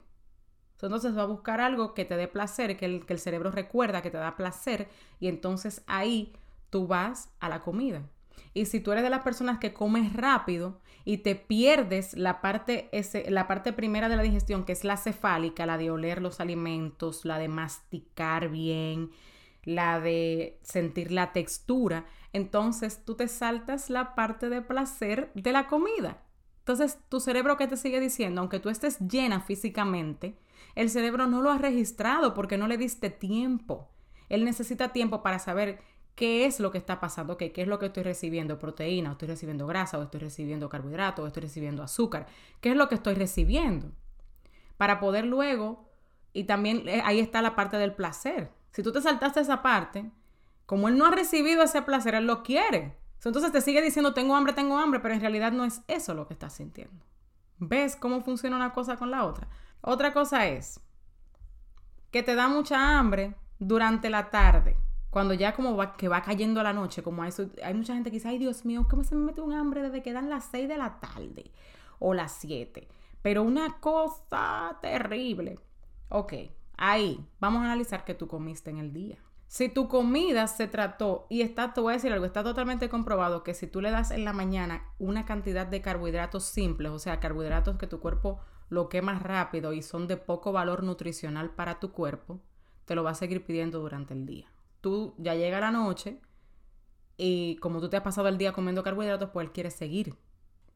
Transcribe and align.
Entonces 0.82 1.16
va 1.18 1.24
a 1.24 1.28
buscar 1.28 1.62
algo 1.62 1.94
que 1.94 2.06
te 2.06 2.16
dé 2.18 2.28
placer, 2.28 2.78
que 2.78 2.86
el, 2.86 3.06
que 3.06 3.14
el 3.14 3.20
cerebro 3.20 3.52
recuerda 3.52 4.02
que 4.02 4.12
te 4.12 4.18
da 4.18 4.36
placer 4.36 4.90
y 5.20 5.28
entonces 5.28 5.84
ahí 5.88 6.34
tú 6.70 6.88
vas 6.88 7.30
a 7.40 7.50
la 7.50 7.60
comida. 7.60 8.04
Y 8.54 8.66
si 8.66 8.80
tú 8.80 8.92
eres 8.92 9.04
de 9.04 9.10
las 9.10 9.22
personas 9.22 9.60
que 9.60 9.74
comes 9.74 10.14
rápido 10.14 10.80
y 11.06 11.18
te 11.18 11.36
pierdes 11.36 12.18
la 12.18 12.42
parte, 12.42 12.90
ese, 12.92 13.30
la 13.30 13.48
parte 13.48 13.74
primera 13.74 14.10
de 14.10 14.16
la 14.16 14.24
digestión, 14.24 14.66
que 14.66 14.74
es 14.74 14.84
la 14.84 14.98
cefálica, 14.98 15.66
la 15.66 15.78
de 15.78 15.92
oler 15.92 16.22
los 16.22 16.40
alimentos, 16.40 17.26
la 17.26 17.38
de 17.38 17.48
masticar 17.48 18.50
bien, 18.50 19.12
la 19.64 20.00
de 20.00 20.60
sentir 20.64 21.12
la 21.12 21.32
textura, 21.32 22.06
entonces 22.34 23.04
tú 23.06 23.16
te 23.16 23.28
saltas 23.28 23.90
la 23.90 24.16
parte 24.16 24.50
de 24.50 24.62
placer 24.62 25.32
de 25.36 25.52
la 25.52 25.68
comida. 25.68 26.24
Entonces, 26.60 27.00
tu 27.10 27.20
cerebro 27.20 27.58
que 27.58 27.68
te 27.68 27.78
sigue 27.78 28.00
diciendo, 28.00 28.42
aunque 28.42 28.60
tú 28.60 28.70
estés 28.70 29.00
llena 29.00 29.42
físicamente, 29.42 30.38
el 30.76 30.90
cerebro 30.90 31.28
no 31.28 31.42
lo 31.42 31.52
ha 31.52 31.58
registrado 31.58 32.34
porque 32.34 32.58
no 32.58 32.68
le 32.68 32.78
diste 32.78 33.10
tiempo. 33.10 33.90
Él 34.30 34.46
necesita 34.46 34.90
tiempo 34.94 35.22
para 35.24 35.40
saber 35.40 35.80
qué 36.16 36.46
es 36.46 36.60
lo 36.60 36.72
que 36.72 36.78
está 36.78 37.00
pasando, 37.00 37.38
qué 37.38 37.52
es 37.56 37.68
lo 37.68 37.80
que 37.80 37.88
estoy 37.88 38.04
recibiendo, 38.04 38.60
proteína, 38.60 39.10
o 39.10 39.12
estoy 39.14 39.28
recibiendo 39.28 39.68
grasa, 39.68 39.98
o 39.98 40.04
estoy 40.04 40.20
recibiendo 40.20 40.70
carbohidratos, 40.70 41.24
o 41.24 41.28
estoy 41.28 41.42
recibiendo 41.44 41.84
azúcar, 41.84 42.28
qué 42.60 42.72
es 42.72 42.76
lo 42.76 42.90
que 42.90 42.96
estoy 42.96 43.16
recibiendo. 43.16 43.92
Para 44.78 45.00
poder 45.00 45.26
luego, 45.26 45.90
y 46.34 46.46
también 46.46 46.88
eh, 46.88 47.02
ahí 47.06 47.20
está 47.20 47.42
la 47.42 47.56
parte 47.56 47.78
del 47.78 47.94
placer. 47.94 48.52
Si 48.72 48.84
tú 48.84 48.92
te 48.92 49.02
saltaste 49.02 49.42
esa 49.42 49.62
parte, 49.62 50.12
como 50.66 50.88
él 50.88 50.98
no 50.98 51.06
ha 51.06 51.12
recibido 51.12 51.64
ese 51.64 51.82
placer, 51.82 52.16
él 52.16 52.26
lo 52.26 52.44
quiere. 52.44 52.98
Entonces 53.24 53.52
te 53.52 53.62
sigue 53.62 53.82
diciendo, 53.82 54.14
tengo 54.14 54.36
hambre, 54.36 54.54
tengo 54.54 54.78
hambre, 54.78 55.00
pero 55.00 55.14
en 55.14 55.22
realidad 55.22 55.52
no 55.52 55.66
es 55.66 55.82
eso 55.88 56.14
lo 56.14 56.28
que 56.28 56.34
estás 56.34 56.54
sintiendo. 56.54 57.06
¿Ves 57.64 57.96
cómo 57.96 58.22
funciona 58.22 58.56
una 58.56 58.74
cosa 58.74 58.98
con 58.98 59.12
la 59.12 59.24
otra? 59.24 59.48
Otra 59.82 60.14
cosa 60.14 60.48
es 60.48 60.80
que 62.10 62.24
te 62.24 62.34
da 62.34 62.48
mucha 62.48 62.98
hambre 62.98 63.36
durante 63.60 64.10
la 64.10 64.32
tarde, 64.32 64.78
cuando 65.12 65.36
ya 65.36 65.54
como 65.54 65.78
va, 65.78 65.96
que 65.96 66.08
va 66.08 66.24
cayendo 66.24 66.64
la 66.64 66.74
noche, 66.74 67.04
como 67.04 67.22
hay, 67.22 67.32
hay 67.64 67.76
mucha 67.76 67.94
gente 67.94 68.10
que 68.10 68.16
dice, 68.16 68.30
ay 68.30 68.40
Dios 68.40 68.66
mío, 68.66 68.88
¿cómo 68.90 69.04
se 69.04 69.14
me 69.14 69.26
mete 69.26 69.42
un 69.42 69.54
hambre 69.54 69.84
desde 69.84 70.02
que 70.02 70.12
dan 70.12 70.28
las 70.28 70.46
6 70.46 70.68
de 70.68 70.78
la 70.78 71.00
tarde 71.00 71.52
o 72.00 72.16
las 72.16 72.32
7? 72.32 72.88
Pero 73.22 73.44
una 73.44 73.80
cosa 73.80 74.80
terrible. 74.82 75.60
Ok, 76.10 76.34
ahí 76.78 77.24
vamos 77.40 77.62
a 77.62 77.66
analizar 77.66 78.06
qué 78.06 78.16
tú 78.16 78.28
comiste 78.28 78.72
en 78.72 78.80
el 78.80 78.92
día. 78.92 79.20
Si 79.52 79.68
tu 79.68 79.90
comida 79.90 80.48
se 80.48 80.70
trató, 80.70 81.28
y 81.30 81.42
está, 81.42 81.74
te 81.74 81.82
voy 81.82 81.92
a 81.92 81.98
decir 81.98 82.14
algo, 82.14 82.24
está 82.24 82.42
totalmente 82.42 82.88
comprobado 82.88 83.44
que 83.44 83.54
si 83.54 83.68
tú 83.68 83.82
le 83.82 83.92
das 83.92 84.12
en 84.12 84.24
la 84.24 84.32
mañana 84.32 84.94
una 84.98 85.26
cantidad 85.26 85.68
de 85.68 85.82
carbohidratos 85.82 86.46
simples, 86.46 86.90
o 86.94 87.00
sea, 87.00 87.20
carbohidratos 87.20 87.76
que 87.76 87.86
tu 87.86 88.00
cuerpo 88.00 88.40
lo 88.70 88.88
quema 88.88 89.20
rápido 89.20 89.74
y 89.74 89.82
son 89.82 90.08
de 90.08 90.16
poco 90.16 90.54
valor 90.54 90.84
nutricional 90.84 91.50
para 91.54 91.82
tu 91.82 91.92
cuerpo, 91.92 92.40
te 92.86 92.96
lo 92.96 93.04
va 93.04 93.10
a 93.10 93.16
seguir 93.16 93.46
pidiendo 93.46 93.82
durante 93.82 94.14
el 94.14 94.26
día. 94.26 94.50
Tú 94.80 95.16
ya 95.18 95.36
llega 95.36 95.60
la 95.60 95.72
noche 95.72 96.22
y 97.18 97.58
como 97.58 97.82
tú 97.82 97.90
te 97.90 97.98
has 97.98 98.04
pasado 98.04 98.30
el 98.30 98.38
día 98.38 98.54
comiendo 98.54 98.84
carbohidratos, 98.84 99.32
pues 99.32 99.48
él 99.48 99.52
quiere 99.52 99.70
seguir 99.70 100.16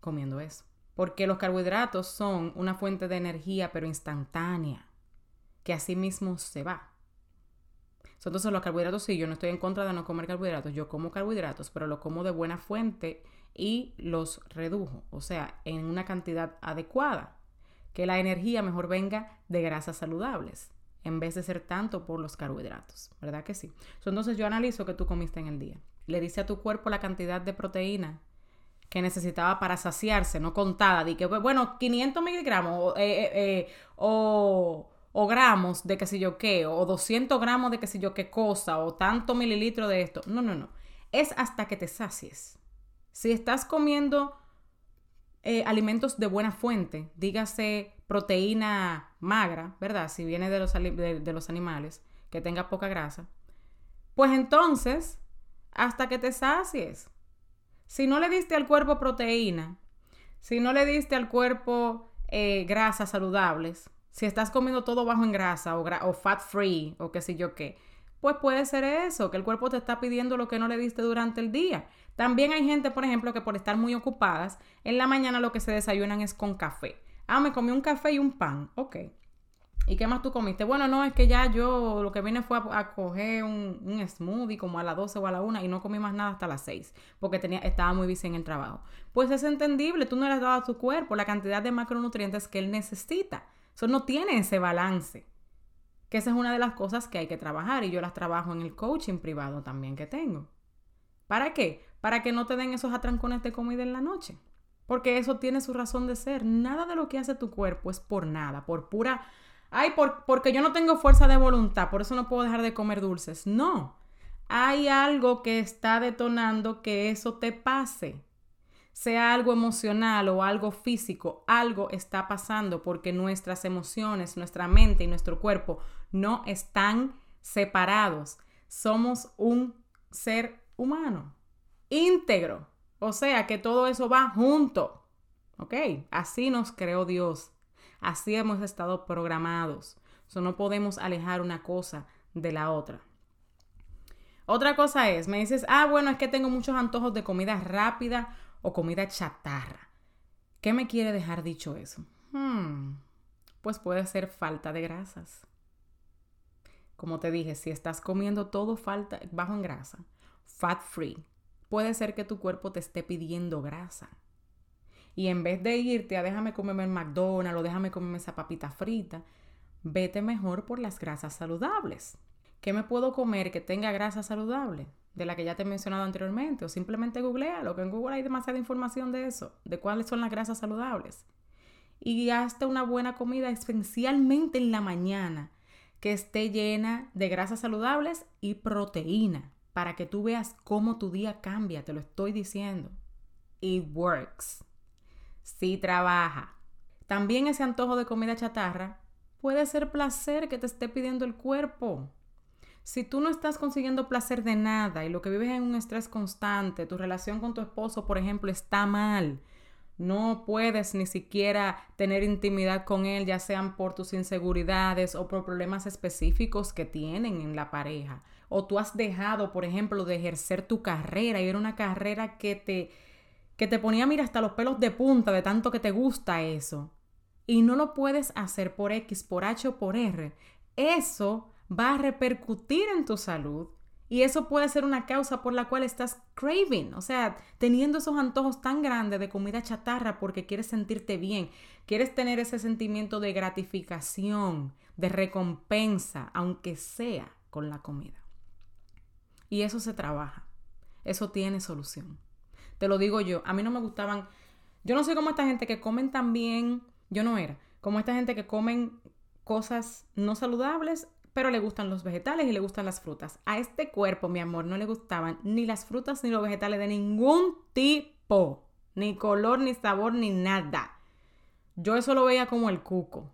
comiendo 0.02 0.42
eso. 0.42 0.66
Porque 0.96 1.28
los 1.28 1.38
carbohidratos 1.38 2.08
son 2.08 2.52
una 2.56 2.76
fuente 2.76 3.08
de 3.08 3.16
energía, 3.16 3.72
pero 3.72 3.88
instantánea, 3.88 4.90
que 5.64 5.72
así 5.72 5.96
mismo 5.96 6.38
se 6.38 6.64
va. 6.64 6.95
Entonces 8.26 8.52
los 8.52 8.62
carbohidratos 8.62 9.04
sí, 9.04 9.18
yo 9.18 9.28
no 9.28 9.34
estoy 9.34 9.50
en 9.50 9.58
contra 9.58 9.86
de 9.86 9.94
no 9.94 10.04
comer 10.04 10.28
carbohidratos, 10.28 10.74
yo 10.74 10.90
como 10.90 11.12
carbohidratos, 11.12 11.70
pero 11.70 11.88
lo 11.88 12.00
como 12.00 12.24
de 12.24 12.32
buena 12.32 12.58
fuente 12.58 13.24
y 13.54 13.94
los 13.98 14.42
redujo, 14.50 15.04
o 15.12 15.22
sea, 15.22 15.60
en 15.64 15.86
una 15.86 16.06
cantidad 16.06 16.58
adecuada, 16.62 17.38
que 17.94 18.06
la 18.06 18.20
energía 18.20 18.62
mejor 18.62 18.88
venga 18.88 19.40
de 19.48 19.62
grasas 19.62 19.98
saludables 19.98 20.72
en 21.04 21.20
vez 21.20 21.36
de 21.36 21.44
ser 21.44 21.62
tanto 21.62 22.06
por 22.06 22.20
los 22.20 22.36
carbohidratos, 22.36 23.12
¿verdad 23.22 23.44
que 23.44 23.54
sí? 23.54 23.72
Entonces 24.04 24.38
yo 24.38 24.48
analizo 24.48 24.86
que 24.86 24.96
tú 24.96 25.06
comiste 25.06 25.40
en 25.40 25.48
el 25.48 25.60
día. 25.60 25.78
Le 26.08 26.20
dice 26.20 26.42
a 26.42 26.46
tu 26.46 26.62
cuerpo 26.62 26.90
la 26.90 27.00
cantidad 27.00 27.40
de 27.42 27.54
proteína 27.54 28.20
que 28.90 29.02
necesitaba 29.02 29.60
para 29.60 29.78
saciarse, 29.78 30.40
no 30.40 30.54
contada, 30.54 31.04
de 31.04 31.16
que, 31.16 31.26
bueno, 31.28 31.78
500 31.78 32.24
miligramos 32.24 32.94
eh, 32.98 33.04
eh, 33.04 33.32
eh, 33.34 33.68
o 33.96 34.90
o 35.18 35.28
gramos 35.28 35.88
de 35.88 35.98
qué 35.98 36.06
sé 36.06 36.20
yo 36.20 36.38
qué, 36.38 36.66
o 36.66 36.86
200 36.86 37.40
gramos 37.40 37.72
de 37.72 37.80
qué 37.80 37.88
sé 37.88 38.00
yo 38.00 38.14
qué 38.14 38.30
cosa, 38.30 38.80
o 38.80 38.96
tanto 38.96 39.34
mililitro 39.34 39.88
de 39.88 40.02
esto. 40.02 40.20
No, 40.26 40.42
no, 40.42 40.56
no. 40.56 40.68
Es 41.14 41.34
hasta 41.38 41.70
que 41.70 41.78
te 41.78 41.88
sacies. 41.88 42.60
Si 43.14 43.32
estás 43.32 43.64
comiendo 43.64 44.38
eh, 45.42 45.64
alimentos 45.66 46.20
de 46.20 46.28
buena 46.28 46.52
fuente, 46.52 47.10
dígase 47.16 47.94
proteína 48.08 49.16
magra, 49.22 49.78
¿verdad? 49.80 50.10
Si 50.10 50.26
viene 50.26 50.50
de 50.50 50.60
los, 50.60 50.74
de 50.74 51.32
los 51.34 51.50
animales, 51.50 52.02
que 52.30 52.42
tenga 52.42 52.68
poca 52.68 52.90
grasa, 52.90 53.26
pues 54.16 54.32
entonces, 54.32 55.18
hasta 55.72 56.10
que 56.10 56.20
te 56.20 56.34
sacies. 56.34 57.10
Si 57.88 58.06
no 58.06 58.20
le 58.20 58.28
diste 58.28 58.54
al 58.54 58.68
cuerpo 58.68 59.00
proteína, 59.00 59.78
si 60.42 60.60
no 60.60 60.74
le 60.74 60.86
diste 60.86 61.16
al 61.16 61.30
cuerpo 61.30 62.12
eh, 62.28 62.66
grasas 62.68 63.12
saludables, 63.12 63.90
si 64.16 64.26
estás 64.26 64.50
comiendo 64.50 64.86
todo 64.86 65.04
bajo 65.04 65.26
en 65.26 65.34
grasa 65.34 65.78
o, 65.78 66.14
fat 66.14 66.40
free 66.40 66.96
o 67.00 67.12
qué 67.12 67.20
sé 67.20 67.36
yo 67.36 67.54
qué, 67.54 67.78
pues 68.22 68.38
puede 68.38 68.66
ser 68.66 68.86
eso, 68.86 69.30
que 69.30 69.36
el 69.36 69.44
cuerpo 69.44 69.70
te 69.70 69.76
está 69.76 70.00
pidiendo 70.00 70.38
lo 70.38 70.48
que 70.48 70.58
no 70.58 70.70
le 70.70 70.78
diste 70.78 71.02
durante 71.02 71.42
el 71.42 71.52
día. 71.52 71.90
También 72.16 72.54
hay 72.54 72.66
gente, 72.66 72.92
por 72.92 73.04
ejemplo, 73.04 73.34
que 73.34 73.42
por 73.42 73.58
estar 73.58 73.76
muy 73.76 73.94
ocupadas, 73.94 74.58
en 74.86 74.98
la 74.98 75.06
mañana 75.06 75.42
lo 75.42 75.52
que 75.52 75.60
se 75.60 75.74
desayunan 75.74 76.22
es 76.22 76.34
con 76.34 76.56
café. 76.56 76.96
Ah, 77.28 77.42
me 77.42 77.52
comí 77.52 77.72
un 77.72 77.82
café 77.82 78.14
y 78.14 78.20
un 78.20 78.32
pan. 78.32 78.72
Ok. 78.76 78.96
¿Y 79.86 79.98
qué 79.98 80.08
más 80.08 80.22
tú 80.22 80.32
comiste? 80.32 80.64
Bueno, 80.64 80.88
no, 80.88 81.04
es 81.04 81.12
que 81.12 81.28
ya 81.28 81.52
yo 81.52 82.02
lo 82.02 82.14
que 82.14 82.22
vine 82.22 82.42
fue 82.42 82.58
a, 82.72 82.94
coger 82.94 83.44
un, 83.44 84.02
smoothie 84.08 84.58
como 84.58 84.80
a 84.80 84.84
las 84.84 84.96
12 84.96 85.20
o 85.20 85.28
a 85.28 85.32
la 85.32 85.42
1 85.42 85.62
y 85.62 85.68
no 85.68 85.82
comí 85.82 86.00
más 86.00 86.14
nada 86.14 86.30
hasta 86.32 86.48
las 86.48 86.62
6 86.62 86.94
porque 87.20 87.38
tenía, 87.38 87.60
estaba 87.60 87.94
muy 87.94 88.08
bici 88.08 88.28
en 88.28 88.36
el 88.36 88.46
trabajo. 88.46 88.80
Pues 89.12 89.30
es 89.30 89.44
entendible, 89.44 90.06
tú 90.06 90.16
no 90.16 90.26
le 90.26 90.36
has 90.36 90.42
dado 90.42 90.62
a 90.62 90.64
tu 90.64 90.78
cuerpo 90.78 91.18
la 91.18 91.26
cantidad 91.26 91.62
de 91.62 91.72
macronutrientes 91.72 92.48
que 92.48 92.60
él 92.60 92.72
necesita. 92.72 93.44
Eso 93.76 93.88
no 93.88 94.04
tiene 94.04 94.38
ese 94.38 94.58
balance. 94.58 95.28
Que 96.10 96.18
esa 96.18 96.30
es 96.30 96.36
una 96.36 96.54
de 96.54 96.60
las 96.60 96.74
cosas 96.74 97.08
que 97.08 97.18
hay 97.18 97.28
que 97.28 97.38
trabajar 97.38 97.84
y 97.84 97.92
yo 97.92 98.00
las 98.00 98.14
trabajo 98.14 98.54
en 98.54 98.62
el 98.62 98.76
coaching 98.76 99.18
privado 99.20 99.64
también 99.64 99.96
que 99.96 100.08
tengo. 100.08 100.48
¿Para 101.28 101.54
qué? 101.54 101.86
Para 102.00 102.24
que 102.24 102.32
no 102.32 102.46
te 102.46 102.56
den 102.56 102.74
esos 102.74 102.94
atrancones 102.94 103.44
de 103.44 103.52
comida 103.52 103.84
en 103.84 103.94
la 103.94 104.02
noche. 104.02 104.38
Porque 104.86 105.18
eso 105.18 105.40
tiene 105.40 105.62
su 105.62 105.74
razón 105.74 106.08
de 106.08 106.16
ser. 106.16 106.46
Nada 106.46 106.86
de 106.86 106.96
lo 106.96 107.10
que 107.10 107.18
hace 107.18 107.36
tu 107.36 107.52
cuerpo 107.52 107.92
es 107.92 108.00
por 108.00 108.26
nada, 108.26 108.66
por 108.66 108.90
pura... 108.90 109.28
Ay, 109.72 109.92
por, 109.92 110.24
porque 110.26 110.54
yo 110.54 110.62
no 110.62 110.72
tengo 110.72 110.98
fuerza 110.98 111.28
de 111.28 111.36
voluntad, 111.36 111.90
por 111.90 112.02
eso 112.02 112.16
no 112.16 112.30
puedo 112.30 112.44
dejar 112.44 112.62
de 112.62 112.74
comer 112.74 113.02
dulces. 113.02 113.46
No, 113.46 113.96
hay 114.48 114.88
algo 114.88 115.42
que 115.42 115.60
está 115.60 116.00
detonando 116.00 116.82
que 116.82 117.10
eso 117.10 117.40
te 117.40 117.52
pase 117.52 118.24
sea 118.96 119.34
algo 119.34 119.52
emocional 119.52 120.30
o 120.30 120.42
algo 120.42 120.72
físico, 120.72 121.44
algo 121.48 121.90
está 121.90 122.30
pasando 122.30 122.82
porque 122.82 123.12
nuestras 123.12 123.66
emociones, 123.66 124.38
nuestra 124.38 124.70
mente 124.70 125.04
y 125.04 125.08
nuestro 125.08 125.42
cuerpo 125.42 125.80
no 126.14 126.44
están 126.46 127.20
separados. 127.42 128.38
Somos 128.70 129.34
un 129.36 129.76
ser 130.12 130.64
humano, 130.78 131.36
íntegro. 131.90 132.70
O 133.00 133.12
sea 133.12 133.46
que 133.48 133.58
todo 133.58 133.88
eso 133.88 134.08
va 134.08 134.30
junto. 134.30 135.04
¿Ok? 135.58 135.74
Así 136.10 136.50
nos 136.50 136.72
creó 136.72 137.04
Dios. 137.04 137.52
Así 138.00 138.34
hemos 138.34 138.62
estado 138.62 139.06
programados. 139.06 139.98
So, 140.28 140.40
no 140.40 140.56
podemos 140.56 141.00
alejar 141.00 141.42
una 141.42 141.64
cosa 141.64 142.08
de 142.34 142.54
la 142.54 142.72
otra. 142.72 143.02
Otra 144.46 144.78
cosa 144.78 145.10
es, 145.10 145.28
me 145.28 145.40
dices, 145.40 145.66
ah, 145.68 145.86
bueno, 145.86 146.12
es 146.12 146.18
que 146.18 146.30
tengo 146.30 146.50
muchos 146.50 146.78
antojos 146.78 147.14
de 147.14 147.26
comida 147.26 147.60
rápida 147.60 148.38
o 148.66 148.74
comida 148.74 149.08
chatarra. 149.08 149.92
¿Qué 150.60 150.74
me 150.74 150.88
quiere 150.88 151.12
dejar 151.12 151.44
dicho 151.44 151.76
eso? 151.76 152.04
Hmm, 152.32 152.96
pues 153.62 153.78
puede 153.78 154.04
ser 154.08 154.28
falta 154.28 154.74
de 154.74 154.82
grasas. 154.82 155.46
Como 156.96 157.20
te 157.20 157.30
dije, 157.30 157.54
si 157.54 157.70
estás 157.70 158.02
comiendo 158.02 158.48
todo 158.48 158.76
falta, 158.76 159.20
bajo 159.32 159.54
en 159.54 159.62
grasa, 159.62 160.00
fat 160.46 160.82
free, 160.82 161.24
puede 161.70 161.94
ser 161.94 162.16
que 162.16 162.24
tu 162.24 162.40
cuerpo 162.40 162.72
te 162.72 162.80
esté 162.80 163.04
pidiendo 163.04 163.62
grasa. 163.62 164.10
Y 165.14 165.28
en 165.28 165.44
vez 165.44 165.62
de 165.62 165.78
irte 165.78 166.18
a 166.18 166.24
déjame 166.24 166.54
comerme 166.54 166.86
el 166.86 166.90
McDonald's 166.90 167.60
o 167.60 167.64
déjame 167.64 167.92
comerme 167.92 168.18
esa 168.18 168.36
papita 168.36 168.72
frita, 168.72 169.22
vete 169.84 170.24
mejor 170.24 170.66
por 170.66 170.80
las 170.80 170.98
grasas 170.98 171.36
saludables. 171.36 172.18
¿Qué 172.62 172.74
me 172.74 172.82
puedo 172.82 173.14
comer 173.14 173.52
que 173.52 173.62
tenga 173.62 173.92
grasa 173.92 174.24
saludable? 174.24 174.88
De 175.16 175.26
la 175.26 175.36
que 175.36 175.46
ya 175.46 175.56
te 175.56 175.64
he 175.64 175.66
mencionado 175.66 176.04
anteriormente, 176.04 176.66
o 176.66 176.70
simplemente 176.70 177.22
googlealo, 177.22 177.76
que 177.76 177.82
en 177.82 177.92
Google 177.92 178.16
hay 178.16 178.24
demasiada 178.24 178.60
información 178.60 179.12
de 179.12 179.26
eso, 179.28 179.54
de 179.64 179.80
cuáles 179.80 180.08
son 180.08 180.22
las 180.22 180.30
grasas 180.30 180.60
saludables. 180.60 181.26
Y 182.00 182.30
hazte 182.30 182.66
una 182.66 182.84
buena 182.84 183.16
comida, 183.16 183.50
especialmente 183.50 184.58
en 184.58 184.72
la 184.72 184.82
mañana, 184.82 185.52
que 186.00 186.12
esté 186.12 186.52
llena 186.52 187.10
de 187.14 187.30
grasas 187.30 187.62
saludables 187.62 188.26
y 188.42 188.56
proteína, 188.56 189.52
para 189.74 189.96
que 189.96 190.06
tú 190.06 190.24
veas 190.24 190.56
cómo 190.64 190.98
tu 190.98 191.10
día 191.10 191.42
cambia, 191.42 191.84
te 191.84 191.94
lo 191.94 192.02
estoy 192.02 192.32
diciendo. 192.32 192.92
It 193.62 193.86
works. 193.94 194.64
Sí 195.42 195.78
trabaja. 195.78 196.56
También 197.08 197.48
ese 197.48 197.64
antojo 197.64 197.96
de 197.96 198.06
comida 198.06 198.36
chatarra 198.36 199.00
puede 199.42 199.66
ser 199.66 199.92
placer 199.92 200.50
que 200.50 200.58
te 200.58 200.66
esté 200.66 200.90
pidiendo 200.90 201.24
el 201.24 201.36
cuerpo. 201.36 202.10
Si 202.86 203.04
tú 203.04 203.20
no 203.20 203.30
estás 203.32 203.58
consiguiendo 203.58 204.08
placer 204.08 204.44
de 204.44 204.56
nada 204.56 205.06
y 205.06 205.10
lo 205.10 205.24
que 205.24 205.32
vives 205.32 205.50
es 205.50 205.60
un 205.60 205.74
estrés 205.74 206.08
constante, 206.08 206.86
tu 206.86 207.00
relación 207.00 207.40
con 207.40 207.56
tu 207.56 207.62
esposo, 207.62 208.06
por 208.06 208.20
ejemplo, 208.20 208.52
está 208.52 208.86
mal, 208.86 209.40
no 209.98 210.44
puedes 210.46 210.94
ni 210.94 211.08
siquiera 211.08 211.84
tener 211.96 212.22
intimidad 212.22 212.86
con 212.86 213.08
él, 213.08 213.26
ya 213.26 213.40
sean 213.40 213.76
por 213.76 213.96
tus 213.96 214.14
inseguridades 214.14 215.16
o 215.16 215.28
por 215.28 215.44
problemas 215.44 215.88
específicos 215.88 216.74
que 216.74 216.86
tienen 216.86 217.42
en 217.42 217.56
la 217.56 217.72
pareja, 217.72 218.22
o 218.50 218.66
tú 218.66 218.78
has 218.78 218.96
dejado, 218.96 219.52
por 219.52 219.66
ejemplo, 219.66 220.06
de 220.06 220.18
ejercer 220.18 220.62
tu 220.62 220.84
carrera 220.84 221.42
y 221.42 221.48
era 221.48 221.58
una 221.58 221.76
carrera 221.76 222.38
que 222.38 222.56
te, 222.56 222.92
que 223.58 223.66
te 223.66 223.80
ponía, 223.80 224.06
mira, 224.06 224.24
hasta 224.24 224.42
los 224.42 224.52
pelos 224.52 224.80
de 224.80 224.92
punta 224.92 225.32
de 225.32 225.42
tanto 225.42 225.72
que 225.72 225.80
te 225.80 225.90
gusta 225.90 226.44
eso. 226.44 226.92
Y 227.48 227.64
no 227.64 227.76
lo 227.76 227.96
puedes 227.96 228.32
hacer 228.36 228.76
por 228.76 228.92
X, 228.92 229.24
por 229.24 229.44
H 229.44 229.70
o 229.70 229.80
por 229.80 229.98
R. 229.98 230.34
Eso 230.76 231.50
va 231.72 231.96
a 231.96 231.98
repercutir 231.98 232.86
en 232.96 233.06
tu 233.06 233.18
salud 233.18 233.70
y 234.08 234.22
eso 234.22 234.48
puede 234.48 234.70
ser 234.70 234.86
una 234.86 235.06
causa 235.06 235.42
por 235.42 235.54
la 235.54 235.68
cual 235.68 235.84
estás 235.84 236.22
craving, 236.36 236.94
o 236.94 237.02
sea, 237.02 237.38
teniendo 237.58 237.98
esos 237.98 238.18
antojos 238.18 238.62
tan 238.62 238.84
grandes 238.84 239.20
de 239.20 239.30
comida 239.30 239.64
chatarra 239.64 240.20
porque 240.20 240.46
quieres 240.46 240.68
sentirte 240.68 241.18
bien, 241.18 241.50
quieres 241.88 242.14
tener 242.14 242.40
ese 242.40 242.60
sentimiento 242.60 243.20
de 243.20 243.34
gratificación, 243.34 244.74
de 244.96 245.10
recompensa, 245.10 246.30
aunque 246.34 246.76
sea 246.76 247.36
con 247.50 247.70
la 247.70 247.80
comida. 247.80 248.22
Y 249.50 249.62
eso 249.62 249.80
se 249.80 249.94
trabaja, 249.94 250.46
eso 251.04 251.32
tiene 251.32 251.60
solución. 251.60 252.20
Te 252.78 252.88
lo 252.88 253.00
digo 253.00 253.22
yo, 253.22 253.42
a 253.46 253.54
mí 253.54 253.64
no 253.64 253.72
me 253.72 253.80
gustaban, 253.80 254.28
yo 254.84 254.96
no 254.96 255.04
sé 255.04 255.16
cómo 255.16 255.32
esta 255.32 255.46
gente 255.46 255.66
que 255.66 255.82
comen 255.82 256.12
tan 256.12 256.32
bien, 256.32 256.84
yo 257.10 257.24
no 257.24 257.40
era, 257.40 257.58
como 257.82 257.98
esta 257.98 258.14
gente 258.14 258.36
que 258.36 258.46
comen 258.46 259.00
cosas 259.44 260.06
no 260.16 260.36
saludables 260.36 261.08
pero 261.36 261.52
le 261.52 261.60
gustan 261.60 261.90
los 261.90 262.06
vegetales 262.06 262.48
y 262.48 262.54
le 262.54 262.62
gustan 262.62 262.86
las 262.86 263.02
frutas. 263.02 263.40
A 263.44 263.58
este 263.58 263.92
cuerpo, 263.92 264.30
mi 264.30 264.40
amor, 264.40 264.64
no 264.64 264.78
le 264.78 264.86
gustaban 264.86 265.38
ni 265.44 265.66
las 265.66 265.84
frutas 265.84 266.24
ni 266.24 266.30
los 266.30 266.42
vegetales 266.42 266.80
de 266.80 266.88
ningún 266.88 267.58
tipo, 267.74 268.64
ni 268.96 269.18
color, 269.18 269.60
ni 269.60 269.74
sabor, 269.74 270.14
ni 270.14 270.30
nada. 270.30 270.98
Yo 271.76 271.98
eso 271.98 272.16
lo 272.16 272.24
veía 272.24 272.46
como 272.46 272.70
el 272.70 272.82
cuco. 272.82 273.34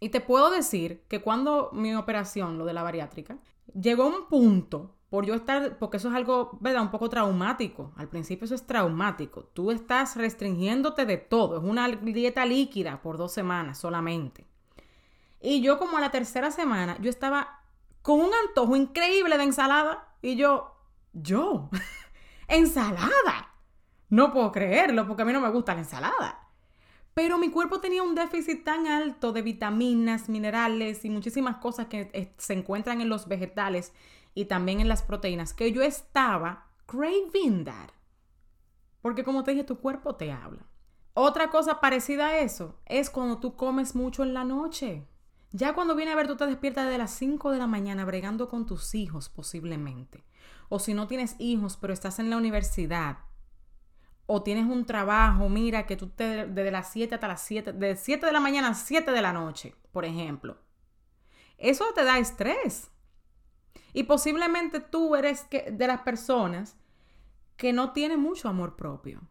Y 0.00 0.08
te 0.08 0.22
puedo 0.22 0.48
decir 0.48 1.04
que 1.06 1.20
cuando 1.20 1.68
mi 1.74 1.94
operación, 1.94 2.56
lo 2.56 2.64
de 2.64 2.72
la 2.72 2.82
bariátrica, 2.82 3.40
llegó 3.78 4.06
un 4.06 4.26
punto 4.30 4.96
por 5.10 5.26
yo 5.26 5.34
estar, 5.34 5.76
porque 5.76 5.98
eso 5.98 6.08
es 6.08 6.14
algo, 6.14 6.56
¿verdad? 6.62 6.80
Un 6.80 6.90
poco 6.90 7.10
traumático. 7.10 7.92
Al 7.96 8.08
principio 8.08 8.46
eso 8.46 8.54
es 8.54 8.66
traumático. 8.66 9.50
Tú 9.52 9.70
estás 9.70 10.16
restringiéndote 10.16 11.04
de 11.04 11.18
todo. 11.18 11.58
Es 11.58 11.62
una 11.62 11.88
dieta 11.88 12.46
líquida 12.46 13.02
por 13.02 13.18
dos 13.18 13.32
semanas 13.32 13.76
solamente. 13.76 14.46
Y 15.48 15.60
yo 15.60 15.78
como 15.78 15.96
a 15.96 16.00
la 16.00 16.10
tercera 16.10 16.50
semana, 16.50 16.98
yo 17.00 17.08
estaba 17.08 17.60
con 18.02 18.18
un 18.18 18.30
antojo 18.48 18.74
increíble 18.74 19.38
de 19.38 19.44
ensalada. 19.44 20.08
Y 20.20 20.34
yo, 20.34 20.74
yo, 21.12 21.70
ensalada. 22.48 23.54
No 24.08 24.32
puedo 24.32 24.50
creerlo 24.50 25.06
porque 25.06 25.22
a 25.22 25.24
mí 25.24 25.32
no 25.32 25.40
me 25.40 25.50
gusta 25.50 25.74
la 25.74 25.82
ensalada. 25.82 26.48
Pero 27.14 27.38
mi 27.38 27.50
cuerpo 27.50 27.78
tenía 27.78 28.02
un 28.02 28.16
déficit 28.16 28.64
tan 28.64 28.88
alto 28.88 29.30
de 29.30 29.42
vitaminas, 29.42 30.28
minerales 30.28 31.04
y 31.04 31.10
muchísimas 31.10 31.58
cosas 31.58 31.86
que 31.86 32.10
eh, 32.12 32.34
se 32.38 32.54
encuentran 32.54 33.00
en 33.00 33.08
los 33.08 33.28
vegetales 33.28 33.92
y 34.34 34.46
también 34.46 34.80
en 34.80 34.88
las 34.88 35.02
proteínas 35.02 35.54
que 35.54 35.70
yo 35.70 35.80
estaba 35.82 36.66
craving 36.86 37.64
that. 37.66 37.90
Porque 39.00 39.22
como 39.22 39.44
te 39.44 39.52
dije, 39.52 39.62
tu 39.62 39.78
cuerpo 39.78 40.16
te 40.16 40.32
habla. 40.32 40.66
Otra 41.14 41.50
cosa 41.50 41.80
parecida 41.80 42.26
a 42.26 42.38
eso 42.40 42.80
es 42.84 43.10
cuando 43.10 43.38
tú 43.38 43.54
comes 43.54 43.94
mucho 43.94 44.24
en 44.24 44.34
la 44.34 44.42
noche. 44.42 45.06
Ya 45.52 45.74
cuando 45.74 45.94
viene 45.94 46.12
a 46.12 46.16
ver, 46.16 46.26
tú 46.26 46.36
te 46.36 46.46
despiertas 46.46 46.88
de 46.88 46.98
las 46.98 47.12
5 47.12 47.50
de 47.50 47.58
la 47.58 47.66
mañana 47.66 48.04
bregando 48.04 48.48
con 48.48 48.66
tus 48.66 48.94
hijos 48.94 49.28
posiblemente. 49.28 50.24
O 50.68 50.78
si 50.78 50.94
no 50.94 51.06
tienes 51.06 51.36
hijos, 51.38 51.76
pero 51.76 51.92
estás 51.92 52.18
en 52.18 52.30
la 52.30 52.36
universidad. 52.36 53.18
O 54.26 54.42
tienes 54.42 54.66
un 54.66 54.84
trabajo, 54.84 55.48
mira, 55.48 55.86
que 55.86 55.96
tú 55.96 56.08
te, 56.08 56.46
desde 56.46 56.70
las 56.70 56.90
7 56.90 57.14
hasta 57.14 57.28
las 57.28 57.42
7, 57.42 57.72
de 57.72 57.96
7 57.96 58.26
de 58.26 58.32
la 58.32 58.40
mañana 58.40 58.68
a 58.68 58.74
7 58.74 59.12
de 59.12 59.22
la 59.22 59.32
noche, 59.32 59.74
por 59.92 60.04
ejemplo. 60.04 60.58
Eso 61.58 61.84
te 61.94 62.04
da 62.04 62.18
estrés. 62.18 62.90
Y 63.92 64.02
posiblemente 64.02 64.80
tú 64.80 65.14
eres 65.14 65.44
que, 65.44 65.70
de 65.70 65.86
las 65.86 66.00
personas 66.00 66.76
que 67.56 67.72
no 67.72 67.92
tienen 67.92 68.20
mucho 68.20 68.48
amor 68.48 68.76
propio. 68.76 69.22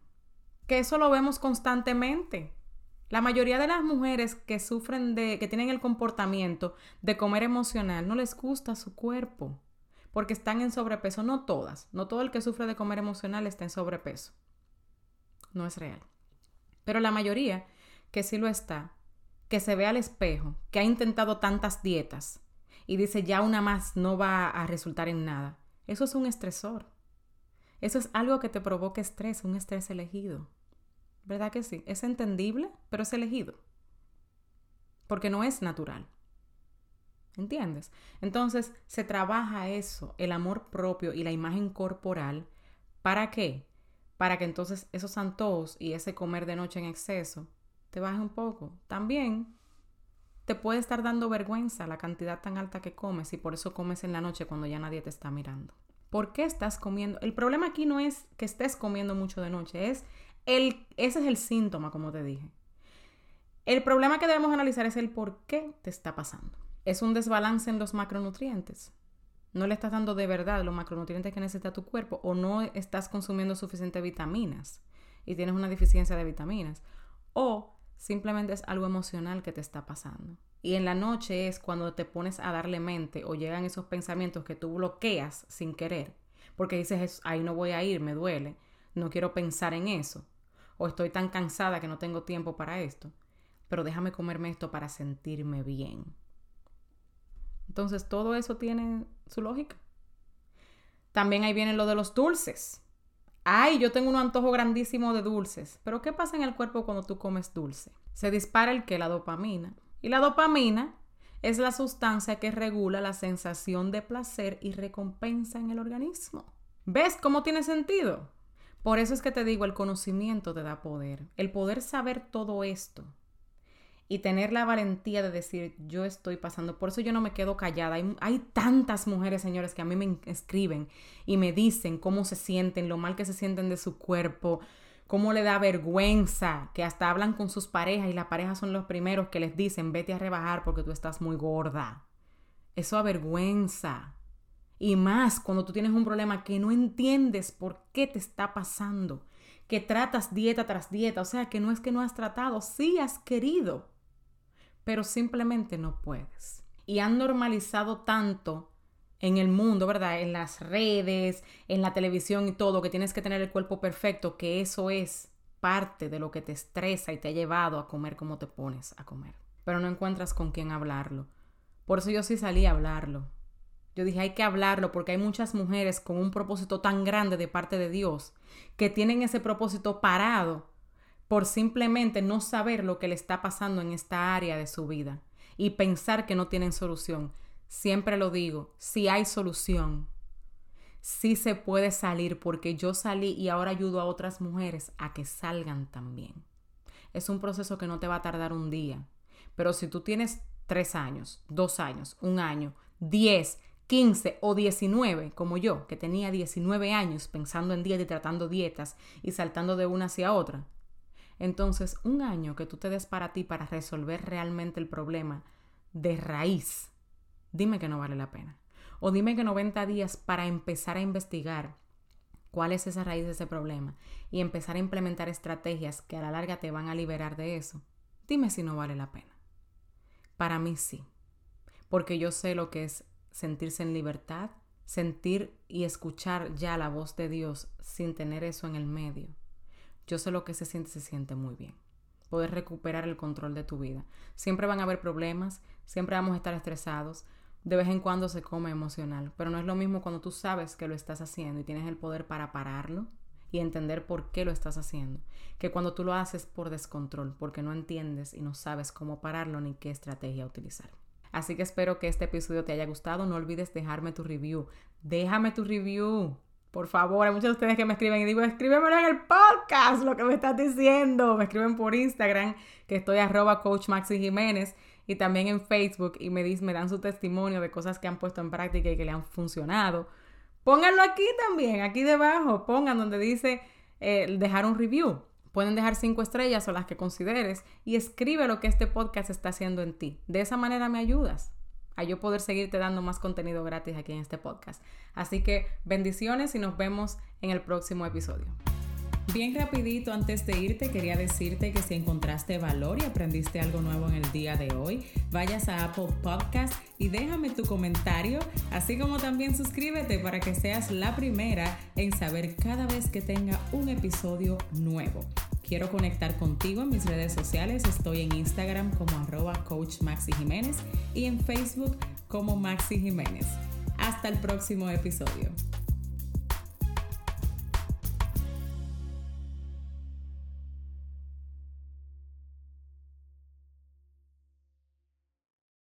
Que 0.66 0.80
eso 0.80 0.98
lo 0.98 1.10
vemos 1.10 1.38
constantemente. 1.38 2.55
La 3.08 3.20
mayoría 3.20 3.58
de 3.58 3.68
las 3.68 3.82
mujeres 3.82 4.34
que 4.34 4.58
sufren 4.58 5.14
de, 5.14 5.38
que 5.38 5.48
tienen 5.48 5.68
el 5.68 5.80
comportamiento 5.80 6.74
de 7.02 7.16
comer 7.16 7.44
emocional, 7.44 8.08
no 8.08 8.14
les 8.14 8.34
gusta 8.34 8.74
su 8.74 8.94
cuerpo 8.94 9.60
porque 10.12 10.32
están 10.32 10.60
en 10.60 10.72
sobrepeso. 10.72 11.22
No 11.22 11.44
todas, 11.44 11.88
no 11.92 12.08
todo 12.08 12.22
el 12.22 12.30
que 12.30 12.40
sufre 12.40 12.66
de 12.66 12.74
comer 12.74 12.98
emocional 12.98 13.46
está 13.46 13.64
en 13.64 13.70
sobrepeso. 13.70 14.32
No 15.52 15.66
es 15.66 15.76
real. 15.76 16.00
Pero 16.84 17.00
la 17.00 17.10
mayoría 17.10 17.66
que 18.10 18.22
sí 18.22 18.38
lo 18.38 18.48
está, 18.48 18.92
que 19.48 19.60
se 19.60 19.76
ve 19.76 19.86
al 19.86 19.96
espejo, 19.96 20.56
que 20.70 20.78
ha 20.78 20.84
intentado 20.84 21.38
tantas 21.38 21.82
dietas 21.82 22.40
y 22.86 22.96
dice 22.96 23.22
ya 23.24 23.42
una 23.42 23.60
más 23.60 23.96
no 23.96 24.16
va 24.16 24.48
a 24.48 24.66
resultar 24.66 25.08
en 25.08 25.24
nada, 25.24 25.58
eso 25.86 26.04
es 26.04 26.14
un 26.14 26.26
estresor. 26.26 26.86
Eso 27.80 27.98
es 27.98 28.08
algo 28.14 28.40
que 28.40 28.48
te 28.48 28.60
provoca 28.60 29.00
estrés, 29.00 29.44
un 29.44 29.54
estrés 29.54 29.90
elegido. 29.90 30.48
¿Verdad 31.26 31.50
que 31.50 31.62
sí? 31.62 31.82
Es 31.86 32.04
entendible, 32.04 32.70
pero 32.88 33.02
es 33.02 33.12
elegido. 33.12 33.54
Porque 35.06 35.28
no 35.28 35.44
es 35.44 35.60
natural. 35.60 36.06
¿Entiendes? 37.36 37.90
Entonces 38.22 38.72
se 38.86 39.04
trabaja 39.04 39.68
eso, 39.68 40.14
el 40.18 40.32
amor 40.32 40.70
propio 40.70 41.12
y 41.12 41.22
la 41.22 41.32
imagen 41.32 41.68
corporal. 41.68 42.46
¿Para 43.02 43.30
qué? 43.30 43.66
Para 44.16 44.38
que 44.38 44.44
entonces 44.44 44.88
esos 44.92 45.18
antojos 45.18 45.76
y 45.78 45.92
ese 45.92 46.14
comer 46.14 46.46
de 46.46 46.56
noche 46.56 46.78
en 46.78 46.86
exceso 46.86 47.46
te 47.90 48.00
baje 48.00 48.20
un 48.20 48.30
poco. 48.30 48.72
También 48.86 49.56
te 50.46 50.54
puede 50.54 50.78
estar 50.78 51.02
dando 51.02 51.28
vergüenza 51.28 51.86
la 51.86 51.98
cantidad 51.98 52.40
tan 52.40 52.56
alta 52.56 52.80
que 52.80 52.94
comes 52.94 53.32
y 53.32 53.36
por 53.36 53.52
eso 53.52 53.74
comes 53.74 54.04
en 54.04 54.12
la 54.12 54.20
noche 54.20 54.46
cuando 54.46 54.66
ya 54.66 54.78
nadie 54.78 55.02
te 55.02 55.10
está 55.10 55.30
mirando. 55.30 55.74
¿Por 56.08 56.32
qué 56.32 56.44
estás 56.44 56.78
comiendo? 56.78 57.18
El 57.20 57.34
problema 57.34 57.66
aquí 57.66 57.84
no 57.84 57.98
es 57.98 58.26
que 58.36 58.44
estés 58.44 58.76
comiendo 58.76 59.14
mucho 59.14 59.42
de 59.42 59.50
noche, 59.50 59.90
es 59.90 60.04
ese 60.46 60.86
es 60.96 61.16
el 61.16 61.36
síntoma, 61.36 61.90
como 61.90 62.12
te 62.12 62.22
dije. 62.22 62.48
El 63.66 63.82
problema 63.82 64.20
que 64.20 64.28
debemos 64.28 64.52
analizar 64.52 64.86
es 64.86 64.96
el 64.96 65.10
por 65.10 65.40
qué 65.46 65.74
te 65.82 65.90
está 65.90 66.14
pasando. 66.14 66.56
Es 66.84 67.02
un 67.02 67.14
desbalance 67.14 67.68
en 67.68 67.80
los 67.80 67.94
macronutrientes. 67.94 68.92
No 69.52 69.66
le 69.66 69.74
estás 69.74 69.90
dando 69.90 70.14
de 70.14 70.28
verdad 70.28 70.62
los 70.62 70.74
macronutrientes 70.74 71.34
que 71.34 71.40
necesita 71.40 71.72
tu 71.72 71.84
cuerpo 71.84 72.20
o 72.22 72.34
no 72.34 72.62
estás 72.62 73.08
consumiendo 73.08 73.56
suficientes 73.56 74.00
vitaminas 74.02 74.82
y 75.24 75.34
tienes 75.34 75.54
una 75.54 75.68
deficiencia 75.68 76.14
de 76.14 76.22
vitaminas. 76.22 76.84
O 77.32 77.74
simplemente 77.96 78.52
es 78.52 78.62
algo 78.68 78.86
emocional 78.86 79.42
que 79.42 79.52
te 79.52 79.60
está 79.60 79.84
pasando. 79.84 80.36
Y 80.62 80.74
en 80.74 80.84
la 80.84 80.94
noche 80.94 81.48
es 81.48 81.58
cuando 81.58 81.94
te 81.94 82.04
pones 82.04 82.38
a 82.38 82.52
darle 82.52 82.78
mente 82.78 83.24
o 83.24 83.34
llegan 83.34 83.64
esos 83.64 83.86
pensamientos 83.86 84.44
que 84.44 84.54
tú 84.54 84.74
bloqueas 84.74 85.44
sin 85.48 85.74
querer. 85.74 86.14
Porque 86.54 86.76
dices, 86.76 87.20
ahí 87.24 87.40
no 87.40 87.54
voy 87.54 87.72
a 87.72 87.82
ir, 87.82 88.00
me 88.00 88.14
duele, 88.14 88.56
no 88.94 89.10
quiero 89.10 89.34
pensar 89.34 89.74
en 89.74 89.88
eso 89.88 90.24
o 90.78 90.86
estoy 90.86 91.10
tan 91.10 91.28
cansada 91.28 91.80
que 91.80 91.88
no 91.88 91.98
tengo 91.98 92.22
tiempo 92.22 92.56
para 92.56 92.80
esto, 92.80 93.12
pero 93.68 93.84
déjame 93.84 94.12
comerme 94.12 94.50
esto 94.50 94.70
para 94.70 94.88
sentirme 94.88 95.62
bien. 95.62 96.14
Entonces 97.68 98.08
todo 98.08 98.34
eso 98.34 98.56
tiene 98.56 99.06
su 99.26 99.42
lógica. 99.42 99.76
También 101.12 101.44
ahí 101.44 101.52
viene 101.52 101.72
lo 101.72 101.86
de 101.86 101.94
los 101.94 102.14
dulces. 102.14 102.82
Ay, 103.44 103.78
yo 103.78 103.92
tengo 103.92 104.10
un 104.10 104.16
antojo 104.16 104.50
grandísimo 104.50 105.12
de 105.12 105.22
dulces. 105.22 105.80
Pero 105.84 106.02
¿qué 106.02 106.12
pasa 106.12 106.36
en 106.36 106.42
el 106.42 106.54
cuerpo 106.56 106.84
cuando 106.84 107.04
tú 107.04 107.18
comes 107.18 107.54
dulce? 107.54 107.92
Se 108.12 108.30
dispara 108.30 108.72
el 108.72 108.84
que 108.84 108.98
la 108.98 109.08
dopamina. 109.08 109.74
Y 110.02 110.08
la 110.08 110.18
dopamina 110.18 110.94
es 111.42 111.58
la 111.58 111.72
sustancia 111.72 112.40
que 112.40 112.50
regula 112.50 113.00
la 113.00 113.12
sensación 113.12 113.92
de 113.92 114.02
placer 114.02 114.58
y 114.60 114.72
recompensa 114.72 115.58
en 115.58 115.70
el 115.70 115.78
organismo. 115.78 116.52
¿Ves 116.86 117.16
cómo 117.20 117.42
tiene 117.42 117.62
sentido? 117.62 118.30
Por 118.86 119.00
eso 119.00 119.14
es 119.14 119.20
que 119.20 119.32
te 119.32 119.42
digo, 119.42 119.64
el 119.64 119.74
conocimiento 119.74 120.54
te 120.54 120.62
da 120.62 120.80
poder. 120.80 121.26
El 121.36 121.50
poder 121.50 121.82
saber 121.82 122.20
todo 122.20 122.62
esto 122.62 123.02
y 124.06 124.20
tener 124.20 124.52
la 124.52 124.64
valentía 124.64 125.24
de 125.24 125.32
decir, 125.32 125.74
yo 125.88 126.04
estoy 126.04 126.36
pasando. 126.36 126.78
Por 126.78 126.90
eso 126.90 127.00
yo 127.00 127.12
no 127.12 127.20
me 127.20 127.32
quedo 127.32 127.56
callada. 127.56 127.96
Hay, 128.20 128.38
tantas 128.52 129.08
mujeres, 129.08 129.42
señores, 129.42 129.74
que 129.74 129.82
a 129.82 129.84
mí 129.84 129.96
me 129.96 130.20
escriben 130.26 130.86
y 131.24 131.36
me 131.36 131.50
dicen 131.50 131.98
cómo 131.98 132.24
se 132.24 132.36
sienten, 132.36 132.88
lo 132.88 132.96
mal 132.96 133.16
que 133.16 133.24
se 133.24 133.32
sienten 133.32 133.68
de 133.70 133.76
su 133.76 133.98
cuerpo, 133.98 134.60
cómo 135.08 135.32
le 135.32 135.42
da 135.42 135.58
vergüenza, 135.58 136.70
que 136.72 136.84
hasta 136.84 137.10
hablan 137.10 137.32
con 137.32 137.50
sus 137.50 137.66
parejas 137.66 138.08
y 138.08 138.12
las 138.12 138.26
parejas 138.26 138.56
son 138.56 138.72
los 138.72 138.84
primeros 138.84 139.30
que 139.30 139.40
les 139.40 139.56
dicen, 139.56 139.90
vete 139.90 140.14
a 140.14 140.20
rebajar 140.20 140.62
porque 140.62 140.84
tú 140.84 140.92
estás 140.92 141.20
muy 141.20 141.34
gorda. 141.34 142.06
Eso 142.76 142.98
avergüenza. 142.98 144.15
Y 144.78 144.96
más 144.96 145.40
cuando 145.40 145.64
tú 145.64 145.72
tienes 145.72 145.92
un 145.92 146.04
problema 146.04 146.44
que 146.44 146.58
no 146.58 146.70
entiendes 146.70 147.50
por 147.50 147.82
qué 147.92 148.06
te 148.06 148.18
está 148.18 148.52
pasando, 148.52 149.26
que 149.68 149.80
tratas 149.80 150.34
dieta 150.34 150.66
tras 150.66 150.90
dieta, 150.90 151.22
o 151.22 151.24
sea, 151.24 151.48
que 151.48 151.60
no 151.60 151.72
es 151.72 151.80
que 151.80 151.92
no 151.92 152.02
has 152.02 152.14
tratado, 152.14 152.60
sí 152.60 152.98
has 152.98 153.18
querido, 153.18 153.88
pero 154.84 155.02
simplemente 155.02 155.78
no 155.78 156.00
puedes. 156.02 156.62
Y 156.84 156.98
han 156.98 157.18
normalizado 157.18 158.00
tanto 158.00 158.70
en 159.18 159.38
el 159.38 159.48
mundo, 159.48 159.86
¿verdad? 159.86 160.20
En 160.20 160.32
las 160.32 160.60
redes, 160.60 161.42
en 161.68 161.80
la 161.80 161.94
televisión 161.94 162.46
y 162.46 162.52
todo, 162.52 162.82
que 162.82 162.90
tienes 162.90 163.14
que 163.14 163.22
tener 163.22 163.40
el 163.40 163.50
cuerpo 163.50 163.80
perfecto, 163.80 164.36
que 164.36 164.60
eso 164.60 164.90
es 164.90 165.32
parte 165.58 166.10
de 166.10 166.18
lo 166.18 166.30
que 166.30 166.42
te 166.42 166.52
estresa 166.52 167.12
y 167.12 167.16
te 167.16 167.28
ha 167.28 167.32
llevado 167.32 167.78
a 167.78 167.88
comer 167.88 168.14
como 168.14 168.38
te 168.38 168.46
pones 168.46 168.94
a 168.98 169.04
comer. 169.04 169.34
Pero 169.64 169.80
no 169.80 169.88
encuentras 169.88 170.34
con 170.34 170.52
quién 170.52 170.70
hablarlo. 170.70 171.26
Por 171.86 171.98
eso 171.98 172.10
yo 172.10 172.22
sí 172.22 172.36
salí 172.36 172.66
a 172.66 172.72
hablarlo 172.72 173.26
Yo 173.96 174.04
dije, 174.04 174.20
hay 174.20 174.34
que 174.34 174.42
hablarlo 174.42 174.92
porque 174.92 175.12
hay 175.12 175.18
muchas 175.18 175.54
mujeres 175.54 176.00
con 176.00 176.18
un 176.18 176.30
propósito 176.30 176.82
tan 176.82 177.02
grande 177.02 177.38
de 177.38 177.48
parte 177.48 177.78
de 177.78 177.88
Dios 177.88 178.34
que 178.76 178.90
tienen 178.90 179.22
ese 179.22 179.40
propósito 179.40 180.02
parado 180.02 180.66
por 181.28 181.46
simplemente 181.46 182.20
no 182.20 182.42
saber 182.42 182.84
lo 182.84 182.98
que 182.98 183.08
le 183.08 183.14
está 183.14 183.40
pasando 183.40 183.80
en 183.80 183.92
esta 183.92 184.36
área 184.36 184.58
de 184.58 184.66
su 184.66 184.86
vida 184.86 185.22
y 185.56 185.70
pensar 185.70 186.26
que 186.26 186.34
no 186.34 186.48
tienen 186.48 186.72
solución. 186.72 187.32
Siempre 187.68 188.18
lo 188.18 188.30
digo, 188.30 188.74
si 188.76 189.08
hay 189.08 189.24
solución, 189.24 190.06
sí 191.00 191.34
se 191.34 191.54
puede 191.54 191.90
salir 191.90 192.38
porque 192.38 192.76
yo 192.76 192.92
salí 192.92 193.32
y 193.32 193.48
ahora 193.48 193.70
ayudo 193.70 194.02
a 194.02 194.04
otras 194.04 194.42
mujeres 194.42 194.92
a 194.98 195.14
que 195.14 195.24
salgan 195.24 195.86
también. 195.86 196.44
Es 197.14 197.30
un 197.30 197.40
proceso 197.40 197.78
que 197.78 197.86
no 197.86 197.98
te 197.98 198.08
va 198.08 198.16
a 198.16 198.22
tardar 198.22 198.52
un 198.52 198.68
día, 198.68 199.08
pero 199.54 199.72
si 199.72 199.88
tú 199.88 200.02
tienes 200.02 200.42
tres 200.66 200.94
años, 200.94 201.42
dos 201.48 201.80
años, 201.80 202.18
un 202.20 202.38
año, 202.38 202.74
diez, 203.00 203.58
15 203.86 204.38
o 204.40 204.54
19, 204.54 205.30
como 205.32 205.56
yo, 205.56 205.86
que 205.86 205.96
tenía 205.96 206.30
19 206.30 206.92
años 206.92 207.28
pensando 207.28 207.72
en 207.72 207.84
dieta 207.84 208.02
y 208.02 208.06
tratando 208.06 208.48
dietas 208.48 208.96
y 209.22 209.32
saltando 209.32 209.76
de 209.76 209.86
una 209.86 210.06
hacia 210.06 210.32
otra. 210.32 210.64
Entonces, 211.38 211.96
un 212.02 212.22
año 212.22 212.56
que 212.56 212.66
tú 212.66 212.78
te 212.78 212.90
des 212.90 213.06
para 213.06 213.32
ti 213.32 213.44
para 213.44 213.66
resolver 213.66 214.24
realmente 214.24 214.80
el 214.80 214.88
problema 214.88 215.44
de 215.92 216.16
raíz, 216.16 216.90
dime 217.52 217.78
que 217.78 217.88
no 217.88 217.98
vale 217.98 218.16
la 218.16 218.30
pena. 218.30 218.58
O 218.98 219.10
dime 219.12 219.36
que 219.36 219.44
90 219.44 219.86
días 219.86 220.16
para 220.16 220.46
empezar 220.46 220.96
a 220.96 221.02
investigar 221.02 221.76
cuál 222.50 222.72
es 222.72 222.86
esa 222.86 223.04
raíz 223.04 223.26
de 223.26 223.32
ese 223.32 223.46
problema 223.46 223.94
y 224.30 224.40
empezar 224.40 224.76
a 224.76 224.80
implementar 224.80 225.28
estrategias 225.28 226.00
que 226.02 226.16
a 226.16 226.22
la 226.22 226.30
larga 226.30 226.56
te 226.56 226.70
van 226.70 226.88
a 226.88 226.94
liberar 226.94 227.36
de 227.36 227.56
eso. 227.56 227.82
Dime 228.26 228.50
si 228.50 228.62
no 228.62 228.74
vale 228.74 228.96
la 228.96 229.12
pena. 229.12 229.36
Para 230.36 230.58
mí 230.58 230.76
sí, 230.76 231.04
porque 231.88 232.18
yo 232.18 232.32
sé 232.32 232.54
lo 232.54 232.70
que 232.70 232.84
es 232.84 233.04
sentirse 233.36 233.82
en 233.82 233.92
libertad, 233.92 234.48
sentir 234.86 235.54
y 235.68 235.84
escuchar 235.84 236.54
ya 236.54 236.78
la 236.78 236.88
voz 236.88 237.16
de 237.16 237.28
Dios 237.28 237.68
sin 237.82 238.14
tener 238.14 238.42
eso 238.42 238.66
en 238.66 238.76
el 238.76 238.86
medio. 238.86 239.28
Yo 240.06 240.18
sé 240.18 240.30
lo 240.30 240.42
que 240.42 240.54
se 240.54 240.64
siente, 240.64 240.88
se 240.88 241.02
siente 241.02 241.34
muy 241.34 241.54
bien. 241.54 241.74
Poder 242.30 242.52
recuperar 242.52 243.04
el 243.04 243.18
control 243.18 243.54
de 243.54 243.62
tu 243.62 243.78
vida. 243.78 244.06
Siempre 244.36 244.66
van 244.66 244.80
a 244.80 244.84
haber 244.84 245.02
problemas, 245.02 245.60
siempre 245.84 246.16
vamos 246.16 246.32
a 246.32 246.36
estar 246.36 246.54
estresados, 246.54 247.26
de 247.62 247.76
vez 247.76 247.88
en 247.88 248.00
cuando 248.00 248.30
se 248.30 248.40
come 248.40 248.70
emocional, 248.70 249.30
pero 249.36 249.50
no 249.50 249.58
es 249.58 249.66
lo 249.66 249.74
mismo 249.74 250.00
cuando 250.00 250.22
tú 250.22 250.30
sabes 250.30 250.74
que 250.74 250.88
lo 250.88 250.94
estás 250.94 251.20
haciendo 251.20 251.60
y 251.60 251.64
tienes 251.64 251.86
el 251.86 251.98
poder 251.98 252.26
para 252.26 252.52
pararlo 252.52 253.06
y 253.50 253.58
entender 253.58 254.06
por 254.06 254.30
qué 254.30 254.46
lo 254.46 254.50
estás 254.50 254.78
haciendo, 254.78 255.20
que 255.58 255.70
cuando 255.70 255.92
tú 255.92 256.04
lo 256.04 256.14
haces 256.14 256.46
por 256.46 256.70
descontrol, 256.70 257.34
porque 257.38 257.62
no 257.62 257.74
entiendes 257.74 258.32
y 258.32 258.40
no 258.40 258.54
sabes 258.54 258.92
cómo 258.92 259.20
pararlo 259.20 259.60
ni 259.60 259.74
qué 259.74 259.90
estrategia 259.90 260.46
utilizar. 260.46 260.88
Así 261.36 261.54
que 261.54 261.62
espero 261.62 261.98
que 261.98 262.08
este 262.08 262.24
episodio 262.24 262.64
te 262.64 262.72
haya 262.72 262.86
gustado. 262.86 263.26
No 263.26 263.34
olvides 263.34 263.74
dejarme 263.74 264.12
tu 264.12 264.24
review. 264.24 264.68
Déjame 265.02 265.50
tu 265.50 265.64
review. 265.64 266.34
Por 266.70 266.86
favor, 266.86 267.26
hay 267.26 267.32
muchos 267.34 267.48
de 267.48 267.50
ustedes 267.50 267.76
que 267.76 267.84
me 267.84 267.92
escriben 267.92 268.22
y 268.22 268.24
digo, 268.24 268.40
escríbemelo 268.40 268.98
en 268.98 269.04
el 269.04 269.18
podcast, 269.18 270.02
lo 270.02 270.16
que 270.16 270.24
me 270.24 270.32
estás 270.32 270.56
diciendo. 270.56 271.36
Me 271.36 271.44
escriben 271.44 271.76
por 271.76 271.94
Instagram, 271.94 272.54
que 272.86 272.96
estoy 272.96 273.18
arroba 273.18 273.60
coach 273.60 273.86
Jiménez, 274.08 274.74
y 275.06 275.16
también 275.16 275.48
en 275.48 275.60
Facebook 275.60 276.14
y 276.18 276.30
me, 276.30 276.42
me 276.62 276.72
dan 276.72 276.88
su 276.88 277.00
testimonio 277.00 277.60
de 277.60 277.70
cosas 277.70 277.98
que 277.98 278.08
han 278.08 278.18
puesto 278.18 278.40
en 278.40 278.50
práctica 278.50 278.90
y 278.90 278.96
que 278.96 279.04
le 279.04 279.10
han 279.10 279.22
funcionado. 279.22 280.08
Pónganlo 280.64 281.02
aquí 281.02 281.26
también, 281.46 281.82
aquí 281.82 282.02
debajo, 282.02 282.64
pongan 282.64 282.96
donde 282.96 283.18
dice 283.18 283.60
eh, 284.00 284.38
dejar 284.38 284.64
un 284.64 284.78
review. 284.78 285.20
Pueden 285.56 285.74
dejar 285.74 285.94
cinco 285.94 286.20
estrellas 286.20 286.68
o 286.68 286.72
las 286.72 286.84
que 286.84 286.98
consideres 286.98 287.64
y 287.86 287.96
escribe 287.96 288.46
lo 288.46 288.60
que 288.60 288.66
este 288.66 288.86
podcast 288.86 289.30
está 289.30 289.48
haciendo 289.48 289.80
en 289.80 289.94
ti. 289.94 290.20
De 290.26 290.42
esa 290.42 290.58
manera 290.58 290.90
me 290.90 290.98
ayudas 290.98 291.50
a 291.96 292.04
yo 292.04 292.20
poder 292.20 292.42
seguirte 292.42 292.76
dando 292.76 293.00
más 293.00 293.18
contenido 293.18 293.64
gratis 293.64 293.96
aquí 293.96 294.12
en 294.12 294.18
este 294.18 294.36
podcast. 294.36 294.82
Así 295.14 295.42
que 295.42 295.64
bendiciones 295.86 296.54
y 296.54 296.58
nos 296.58 296.76
vemos 296.76 297.16
en 297.40 297.48
el 297.48 297.62
próximo 297.62 298.04
episodio. 298.04 298.44
Bien 299.32 299.54
rapidito, 299.54 300.12
antes 300.12 300.46
de 300.46 300.58
irte, 300.58 300.90
quería 300.90 301.16
decirte 301.16 301.72
que 301.72 301.82
si 301.82 301.94
encontraste 301.94 302.58
valor 302.58 302.98
y 303.02 303.04
aprendiste 303.04 303.60
algo 303.60 303.80
nuevo 303.80 304.08
en 304.08 304.14
el 304.14 304.32
día 304.32 304.56
de 304.56 304.74
hoy, 304.74 305.04
vayas 305.30 305.68
a 305.68 305.84
Apple 305.84 306.08
Podcast 306.22 306.72
y 306.96 307.08
déjame 307.08 307.50
tu 307.50 307.64
comentario, 307.64 308.38
así 308.70 308.96
como 308.96 309.18
también 309.18 309.56
suscríbete 309.56 310.20
para 310.20 310.40
que 310.40 310.54
seas 310.54 310.90
la 310.90 311.16
primera 311.16 311.78
en 311.96 312.16
saber 312.16 312.54
cada 312.56 312.86
vez 312.86 313.10
que 313.10 313.20
tenga 313.20 313.60
un 313.72 313.88
episodio 313.88 314.56
nuevo. 314.72 315.26
Quiero 315.66 315.90
conectar 315.90 316.36
contigo 316.36 316.82
en 316.82 316.90
mis 316.90 317.04
redes 317.04 317.32
sociales. 317.32 317.82
Estoy 317.88 318.20
en 318.20 318.32
Instagram 318.36 318.92
como 318.92 319.16
arroba 319.18 319.64
coach 319.64 320.00
Maxi 320.00 320.32
Jiménez 320.32 320.76
y 321.12 321.24
en 321.24 321.40
Facebook 321.40 321.96
como 322.28 322.54
Maxi 322.54 323.00
Jiménez. 323.00 323.46
Hasta 323.98 324.28
el 324.28 324.38
próximo 324.38 324.88
episodio. 324.90 325.50